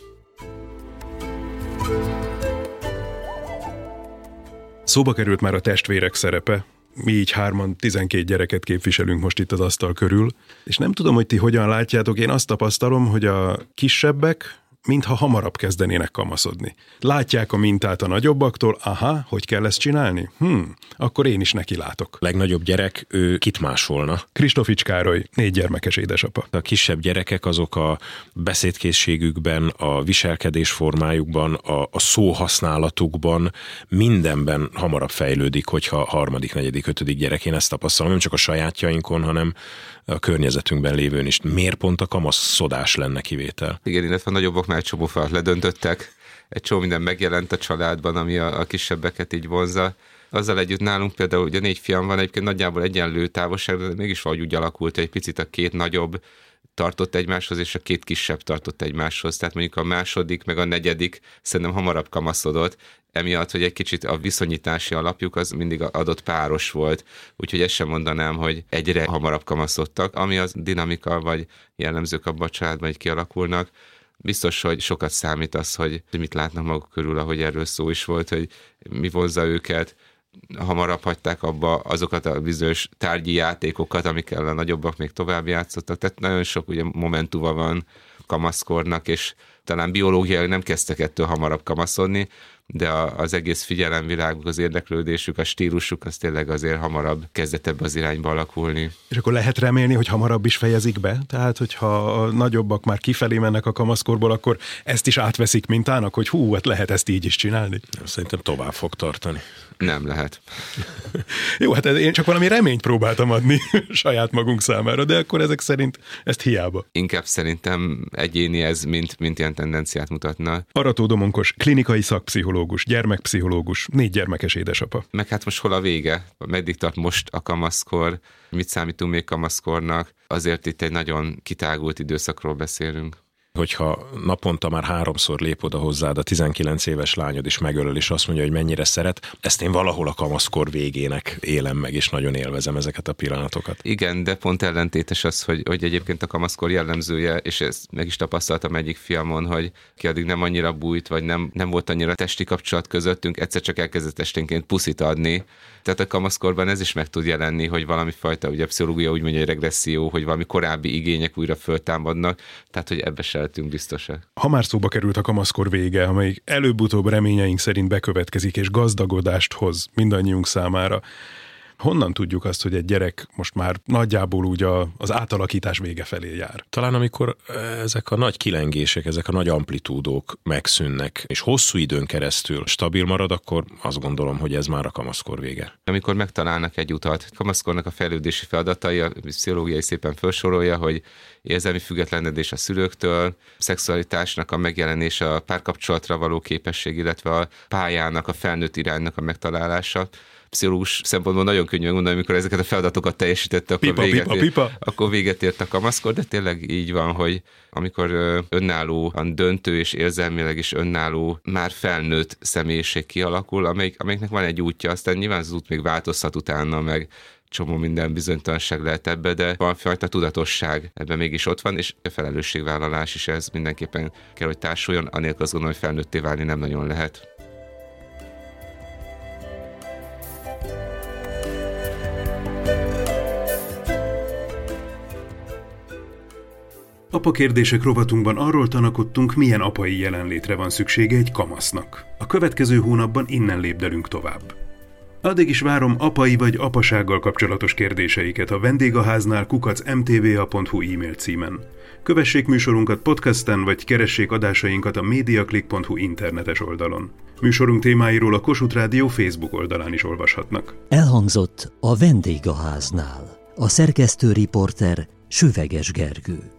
Szóba 4.90 5.12
került 5.12 5.40
már 5.40 5.54
a 5.54 5.60
testvérek 5.60 6.14
szerepe, 6.14 6.64
mi 6.94 7.12
így 7.12 7.30
hárman 7.30 7.76
12 7.76 8.22
gyereket 8.22 8.64
képviselünk 8.64 9.20
most 9.20 9.38
itt 9.38 9.52
az 9.52 9.60
asztal 9.60 9.92
körül, 9.92 10.28
és 10.64 10.76
nem 10.76 10.92
tudom, 10.92 11.14
hogy 11.14 11.26
ti 11.26 11.36
hogyan 11.36 11.68
látjátok, 11.68 12.18
én 12.18 12.30
azt 12.30 12.46
tapasztalom, 12.46 13.06
hogy 13.06 13.24
a 13.24 13.58
kisebbek 13.74 14.60
mintha 14.86 15.14
hamarabb 15.14 15.56
kezdenének 15.56 16.10
kamaszodni. 16.10 16.74
Látják 17.00 17.52
a 17.52 17.56
mintát 17.56 18.02
a 18.02 18.06
nagyobbaktól, 18.06 18.78
aha, 18.82 19.24
hogy 19.28 19.44
kell 19.44 19.66
ezt 19.66 19.78
csinálni? 19.78 20.30
Hm, 20.38 20.60
akkor 20.96 21.26
én 21.26 21.40
is 21.40 21.52
neki 21.52 21.76
látok. 21.76 22.16
Legnagyobb 22.20 22.62
gyerek, 22.62 23.06
ő 23.08 23.38
kit 23.38 23.60
másolna? 23.60 24.20
Kristofics 24.32 24.82
Károly, 24.82 25.24
négy 25.34 25.52
gyermekes 25.52 25.96
édesapa. 25.96 26.46
A 26.50 26.60
kisebb 26.60 27.00
gyerekek 27.00 27.46
azok 27.46 27.76
a 27.76 27.98
beszédkészségükben, 28.32 29.72
a 29.76 30.02
viselkedés 30.02 30.70
formájukban, 30.70 31.54
a, 31.54 31.82
a 31.82 31.98
szóhasználatukban, 31.98 33.52
mindenben 33.88 34.70
hamarabb 34.74 35.10
fejlődik, 35.10 35.66
hogyha 35.66 36.04
harmadik, 36.04 36.54
negyedik, 36.54 36.86
ötödik 36.86 37.18
gyerek. 37.18 37.46
Én 37.46 37.54
ezt 37.54 37.70
tapasztalom, 37.70 38.10
nem 38.10 38.20
csak 38.20 38.32
a 38.32 38.36
sajátjainkon, 38.36 39.22
hanem 39.22 39.54
a 40.10 40.18
környezetünkben 40.18 40.94
lévőn 40.94 41.26
is. 41.26 41.40
Miért 41.40 41.74
pont 41.74 42.00
a 42.00 42.06
kamaszodás 42.06 42.94
lenne 42.94 43.20
kivétel? 43.20 43.80
Igen, 43.84 44.04
illetve 44.04 44.30
a 44.30 44.34
nagyobbak 44.34 44.66
már 44.66 44.78
egy 44.78 44.84
csomó 44.84 45.06
falat 45.06 45.30
ledöntöttek. 45.30 46.12
Egy 46.48 46.62
csomó 46.62 46.80
minden 46.80 47.02
megjelent 47.02 47.52
a 47.52 47.56
családban, 47.56 48.16
ami 48.16 48.38
a, 48.38 48.60
a 48.60 48.64
kisebbeket 48.64 49.32
így 49.32 49.46
vonza. 49.46 49.94
Azzal 50.30 50.58
együtt 50.58 50.80
nálunk 50.80 51.14
például 51.14 51.44
ugye 51.44 51.60
négy 51.60 51.78
fiam 51.78 52.06
van, 52.06 52.18
egyébként 52.18 52.44
nagyjából 52.44 52.82
egyenlő 52.82 53.26
távolság, 53.26 53.78
de 53.78 53.94
mégis 53.94 54.22
valahogy 54.22 54.44
úgy 54.44 54.54
alakult, 54.54 54.94
hogy 54.94 55.04
egy 55.04 55.10
picit 55.10 55.38
a 55.38 55.50
két 55.50 55.72
nagyobb 55.72 56.22
tartott 56.74 57.14
egymáshoz, 57.14 57.58
és 57.58 57.74
a 57.74 57.78
két 57.78 58.04
kisebb 58.04 58.42
tartott 58.42 58.82
egymáshoz. 58.82 59.36
Tehát 59.36 59.54
mondjuk 59.54 59.76
a 59.76 59.84
második, 59.84 60.44
meg 60.44 60.58
a 60.58 60.64
negyedik 60.64 61.20
szerintem 61.42 61.74
hamarabb 61.74 62.08
kamaszodott, 62.08 62.76
emiatt, 63.12 63.50
hogy 63.50 63.62
egy 63.62 63.72
kicsit 63.72 64.04
a 64.04 64.16
viszonyítási 64.16 64.94
alapjuk 64.94 65.36
az 65.36 65.50
mindig 65.50 65.82
adott 65.82 66.20
páros 66.20 66.70
volt, 66.70 67.04
úgyhogy 67.36 67.60
ezt 67.60 67.74
sem 67.74 67.88
mondanám, 67.88 68.36
hogy 68.36 68.64
egyre 68.68 69.04
hamarabb 69.04 69.44
kamaszodtak, 69.44 70.14
ami 70.14 70.38
az 70.38 70.52
dinamika 70.56 71.20
vagy 71.20 71.46
jellemzők 71.76 72.26
abban 72.26 72.46
a 72.46 72.50
családban, 72.50 72.88
hogy 72.88 72.98
kialakulnak. 72.98 73.70
Biztos, 74.16 74.62
hogy 74.62 74.80
sokat 74.80 75.10
számít 75.10 75.54
az, 75.54 75.74
hogy 75.74 76.02
mit 76.18 76.34
látnak 76.34 76.64
maguk 76.64 76.88
körül, 76.90 77.18
ahogy 77.18 77.42
erről 77.42 77.64
szó 77.64 77.90
is 77.90 78.04
volt, 78.04 78.28
hogy 78.28 78.48
mi 78.90 79.08
vonza 79.08 79.44
őket, 79.44 79.96
hamarabb 80.58 81.02
hagyták 81.02 81.42
abba 81.42 81.76
azokat 81.76 82.26
a 82.26 82.40
bizonyos 82.40 82.88
tárgyi 82.98 83.32
játékokat, 83.32 84.04
amikkel 84.04 84.46
a 84.46 84.52
nagyobbak 84.52 84.96
még 84.96 85.10
tovább 85.10 85.46
játszottak. 85.46 85.98
Tehát 85.98 86.18
nagyon 86.18 86.42
sok 86.42 86.68
ugye 86.68 86.84
momentuma 86.84 87.52
van 87.52 87.86
kamaszkornak, 88.26 89.08
és 89.08 89.34
talán 89.70 89.92
biológiai 89.92 90.46
nem 90.46 90.60
kezdtek 90.60 90.98
ettől 90.98 91.26
hamarabb 91.26 91.62
kamaszodni, 91.62 92.28
de 92.66 92.88
a, 92.88 93.18
az 93.18 93.34
egész 93.34 93.62
figyelemviláguk, 93.62 94.46
az 94.46 94.58
érdeklődésük, 94.58 95.38
a 95.38 95.44
stílusuk, 95.44 96.04
az 96.04 96.16
tényleg 96.16 96.50
azért 96.50 96.80
hamarabb 96.80 97.24
kezdett 97.32 97.66
ebbe 97.66 97.84
az 97.84 97.96
irányba 97.96 98.30
alakulni. 98.30 98.90
És 99.08 99.16
akkor 99.16 99.32
lehet 99.32 99.58
remélni, 99.58 99.94
hogy 99.94 100.06
hamarabb 100.06 100.46
is 100.46 100.56
fejezik 100.56 101.00
be? 101.00 101.18
Tehát, 101.26 101.58
hogyha 101.58 102.22
a 102.22 102.30
nagyobbak 102.30 102.84
már 102.84 102.98
kifelé 102.98 103.38
mennek 103.38 103.66
a 103.66 103.72
kamaszkorból, 103.72 104.30
akkor 104.30 104.58
ezt 104.84 105.06
is 105.06 105.18
átveszik 105.18 105.66
mintának, 105.66 106.14
hogy 106.14 106.28
hú, 106.28 106.52
hát 106.54 106.66
lehet 106.66 106.90
ezt 106.90 107.08
így 107.08 107.24
is 107.24 107.36
csinálni? 107.36 107.80
Szerintem 108.04 108.40
tovább 108.40 108.72
fog 108.72 108.94
tartani. 108.94 109.38
Nem 109.80 110.06
lehet. 110.06 110.40
Jó, 111.58 111.72
hát 111.72 111.84
én 111.84 112.12
csak 112.12 112.26
valami 112.26 112.48
reményt 112.48 112.80
próbáltam 112.80 113.30
adni 113.30 113.58
saját 113.90 114.30
magunk 114.30 114.62
számára, 114.62 115.04
de 115.04 115.16
akkor 115.16 115.40
ezek 115.40 115.60
szerint 115.60 115.98
ezt 116.24 116.42
hiába. 116.42 116.86
Inkább 116.92 117.24
szerintem 117.24 118.04
egyéni 118.10 118.62
ez, 118.62 118.84
mint, 118.84 119.18
mint 119.18 119.38
ilyen 119.38 119.54
tendenciát 119.54 120.08
mutatna. 120.08 120.64
Arató 120.72 121.06
Domonkos, 121.06 121.52
klinikai 121.52 122.02
szakpszichológus, 122.02 122.84
gyermekpszichológus, 122.84 123.88
négy 123.92 124.10
gyermekes 124.10 124.54
édesapa. 124.54 125.04
Meg 125.10 125.28
hát 125.28 125.44
most 125.44 125.60
hol 125.60 125.72
a 125.72 125.80
vége? 125.80 126.26
Meddig 126.38 126.76
tart 126.76 126.96
most 126.96 127.28
a 127.30 127.42
kamaszkor? 127.42 128.18
Mit 128.50 128.68
számítunk 128.68 129.12
még 129.12 129.24
kamaszkornak? 129.24 130.14
Azért 130.26 130.66
itt 130.66 130.82
egy 130.82 130.92
nagyon 130.92 131.40
kitágult 131.42 131.98
időszakról 131.98 132.54
beszélünk 132.54 133.16
hogyha 133.58 134.08
naponta 134.24 134.68
már 134.68 134.84
háromszor 134.84 135.40
lép 135.40 135.64
oda 135.64 135.78
hozzád 135.78 136.18
a 136.18 136.22
19 136.22 136.86
éves 136.86 137.14
lányod 137.14 137.46
is 137.46 137.58
megölöl, 137.58 137.96
és 137.96 138.10
azt 138.10 138.26
mondja, 138.26 138.44
hogy 138.44 138.54
mennyire 138.54 138.84
szeret, 138.84 139.36
ezt 139.40 139.62
én 139.62 139.72
valahol 139.72 140.08
a 140.08 140.12
kamaszkor 140.12 140.70
végének 140.70 141.36
élem 141.40 141.76
meg, 141.76 141.94
és 141.94 142.08
nagyon 142.08 142.34
élvezem 142.34 142.76
ezeket 142.76 143.08
a 143.08 143.12
pillanatokat. 143.12 143.78
Igen, 143.82 144.24
de 144.24 144.34
pont 144.34 144.62
ellentétes 144.62 145.24
az, 145.24 145.42
hogy, 145.42 145.62
hogy 145.66 145.84
egyébként 145.84 146.22
a 146.22 146.26
kamaszkor 146.26 146.70
jellemzője, 146.70 147.36
és 147.36 147.60
ezt 147.60 147.92
meg 147.92 148.06
is 148.06 148.16
tapasztaltam 148.16 148.76
egyik 148.76 148.96
fiamon, 148.96 149.46
hogy 149.46 149.70
ki 149.96 150.06
addig 150.06 150.24
nem 150.24 150.42
annyira 150.42 150.72
bújt, 150.72 151.08
vagy 151.08 151.22
nem, 151.22 151.50
nem 151.52 151.70
volt 151.70 151.90
annyira 151.90 152.14
testi 152.14 152.44
kapcsolat 152.44 152.86
közöttünk, 152.86 153.40
egyszer 153.40 153.60
csak 153.60 153.78
elkezdett 153.78 154.18
esténként 154.18 154.64
puszit 154.64 155.00
adni. 155.00 155.44
Tehát 155.82 156.00
a 156.00 156.06
kamaszkorban 156.06 156.68
ez 156.68 156.80
is 156.80 156.92
meg 156.92 157.06
tud 157.06 157.26
jelenni, 157.26 157.66
hogy 157.66 157.86
valami 157.86 158.10
fajta, 158.10 158.48
ugye 158.48 158.64
a 158.64 158.66
pszichológia 158.66 159.10
úgy 159.10 159.22
mondja, 159.22 159.38
hogy 159.38 159.48
regresszió, 159.48 160.08
hogy 160.08 160.24
valami 160.24 160.44
korábbi 160.44 160.94
igények 160.94 161.38
újra 161.38 161.56
föltámadnak, 161.56 162.40
tehát 162.70 162.88
hogy 162.88 163.00
ebbe 163.00 163.22
se 163.22 163.39
lehetünk 163.40 163.68
biztosak. 163.68 164.28
Ha 164.40 164.48
már 164.48 164.64
szóba 164.64 164.88
került 164.88 165.16
a 165.16 165.22
kamaszkor 165.22 165.70
vége, 165.70 166.04
amely 166.04 166.34
előbb-utóbb 166.44 167.08
reményeink 167.08 167.58
szerint 167.58 167.88
bekövetkezik 167.88 168.56
és 168.56 168.70
gazdagodást 168.70 169.52
hoz 169.52 169.86
mindannyiunk 169.94 170.46
számára, 170.46 171.00
Honnan 171.80 172.12
tudjuk 172.12 172.44
azt, 172.44 172.62
hogy 172.62 172.74
egy 172.74 172.84
gyerek 172.84 173.26
most 173.36 173.54
már 173.54 173.76
nagyjából 173.84 174.44
úgy 174.44 174.62
a, 174.62 174.88
az 174.96 175.12
átalakítás 175.12 175.78
vége 175.78 176.04
felé 176.04 176.36
jár? 176.36 176.64
Talán 176.68 176.94
amikor 176.94 177.36
ezek 177.82 178.10
a 178.10 178.16
nagy 178.16 178.36
kilengések, 178.36 179.06
ezek 179.06 179.28
a 179.28 179.32
nagy 179.32 179.48
amplitúdók 179.48 180.38
megszűnnek, 180.42 181.24
és 181.26 181.40
hosszú 181.40 181.78
időn 181.78 182.06
keresztül 182.06 182.66
stabil 182.66 183.04
marad, 183.04 183.32
akkor 183.32 183.64
azt 183.82 184.00
gondolom, 184.00 184.38
hogy 184.38 184.54
ez 184.54 184.66
már 184.66 184.86
a 184.86 184.90
kamaszkor 184.90 185.40
vége. 185.40 185.78
Amikor 185.84 186.14
megtalálnak 186.14 186.76
egy 186.76 186.92
utat, 186.92 187.26
a 187.30 187.36
kamaszkornak 187.36 187.86
a 187.86 187.90
fejlődési 187.90 188.46
feladatai, 188.46 189.00
a 189.00 189.10
pszichológiai 189.20 189.82
szépen 189.82 190.14
felsorolja, 190.14 190.76
hogy 190.76 191.02
érzelmi 191.42 191.78
függetlenedés 191.78 192.52
a 192.52 192.56
szülőktől, 192.56 193.36
szexualitásnak 193.58 194.50
a 194.50 194.56
megjelenése, 194.56 195.34
a 195.34 195.40
párkapcsolatra 195.40 196.18
való 196.18 196.40
képesség, 196.40 196.96
illetve 196.96 197.30
a 197.30 197.48
pályának, 197.68 198.28
a 198.28 198.32
felnőtt 198.32 198.76
iránynak 198.76 199.16
a 199.16 199.20
megtalálása 199.20 200.08
pszichológus 200.50 201.00
szempontból 201.04 201.44
nagyon 201.44 201.66
könnyű 201.66 201.84
megmondani, 201.84 202.14
amikor 202.14 202.34
ezeket 202.34 202.58
a 202.58 202.64
feladatokat 202.64 203.16
teljesítette, 203.16 203.74
akkor, 203.74 203.88
pipa, 203.88 204.02
véget, 204.02 204.22
pipa, 204.22 204.38
pipa. 204.38 204.70
akkor 204.78 205.10
véget 205.10 205.42
ért 205.42 205.60
a 205.60 205.68
kamaszkor, 205.68 206.12
de 206.12 206.22
tényleg 206.22 206.70
így 206.70 206.92
van, 206.92 207.12
hogy 207.12 207.42
amikor 207.70 208.10
önállóan 208.48 209.34
döntő 209.34 209.78
és 209.78 209.92
érzelmileg 209.92 210.56
is 210.56 210.72
önálló, 210.72 211.40
már 211.42 211.70
felnőtt 211.70 212.36
személyiség 212.40 213.06
kialakul, 213.06 213.66
amelyik, 213.66 214.00
amelyiknek 214.00 214.30
van 214.30 214.44
egy 214.44 214.60
útja, 214.60 214.90
aztán 214.90 215.16
nyilván 215.16 215.38
az 215.38 215.52
út 215.52 215.68
még 215.68 215.82
változhat 215.82 216.36
utána, 216.36 216.80
meg 216.80 217.08
csomó 217.50 217.76
minden 217.76 218.12
bizonytalanság 218.12 218.82
lehet 218.82 219.06
ebbe, 219.06 219.34
de 219.34 219.54
van 219.58 219.74
fajta 219.74 220.08
tudatosság 220.08 220.90
ebben 220.94 221.18
mégis 221.18 221.46
ott 221.46 221.60
van, 221.60 221.76
és 221.76 221.94
a 222.02 222.08
felelősségvállalás 222.08 223.14
is 223.14 223.28
ez 223.28 223.48
mindenképpen 223.48 224.12
kell, 224.34 224.46
hogy 224.46 224.58
társuljon, 224.58 225.06
anélkül 225.06 225.42
azt 225.42 225.52
gondolom, 225.52 225.76
hogy 225.76 225.86
felnőtté 225.88 226.18
válni 226.18 226.42
nem 226.42 226.58
nagyon 226.58 226.86
lehet. 226.86 227.28
Apa 237.20 237.30
kérdések 237.30 237.82
rovatunkban 237.82 238.36
arról 238.36 238.68
tanakodtunk, 238.68 239.34
milyen 239.34 239.60
apai 239.60 239.98
jelenlétre 239.98 240.54
van 240.54 240.70
szüksége 240.70 241.16
egy 241.16 241.32
kamasznak. 241.32 242.04
A 242.18 242.26
következő 242.26 242.76
hónapban 242.76 243.24
innen 243.28 243.60
lépdelünk 243.60 244.08
tovább. 244.08 244.54
Addig 245.22 245.48
is 245.48 245.60
várom 245.60 245.94
apai 245.98 246.36
vagy 246.36 246.56
apasággal 246.58 247.18
kapcsolatos 247.18 247.74
kérdéseiket 247.74 248.50
a 248.50 248.58
vendégháznál 248.58 249.46
kukacmtva.hu 249.46 250.80
e-mail 250.80 251.14
címen. 251.14 251.60
Kövessék 252.02 252.46
műsorunkat 252.46 252.98
podcasten, 253.02 253.64
vagy 253.64 253.84
keressék 253.84 254.32
adásainkat 254.32 254.96
a 254.96 255.02
mediaclick.hu 255.02 255.96
internetes 255.96 256.60
oldalon. 256.60 257.10
Műsorunk 257.40 257.82
témáiról 257.82 258.34
a 258.34 258.40
Kossuth 258.40 258.74
Rádió 258.74 259.08
Facebook 259.08 259.52
oldalán 259.52 259.92
is 259.92 260.04
olvashatnak. 260.04 260.74
Elhangzott 260.88 261.72
a 261.80 261.96
vendégháznál. 261.96 263.38
A 263.56 263.68
szerkesztő 263.68 264.32
riporter 264.32 265.08
Süveges 265.28 265.92
Gergő. 265.92 266.58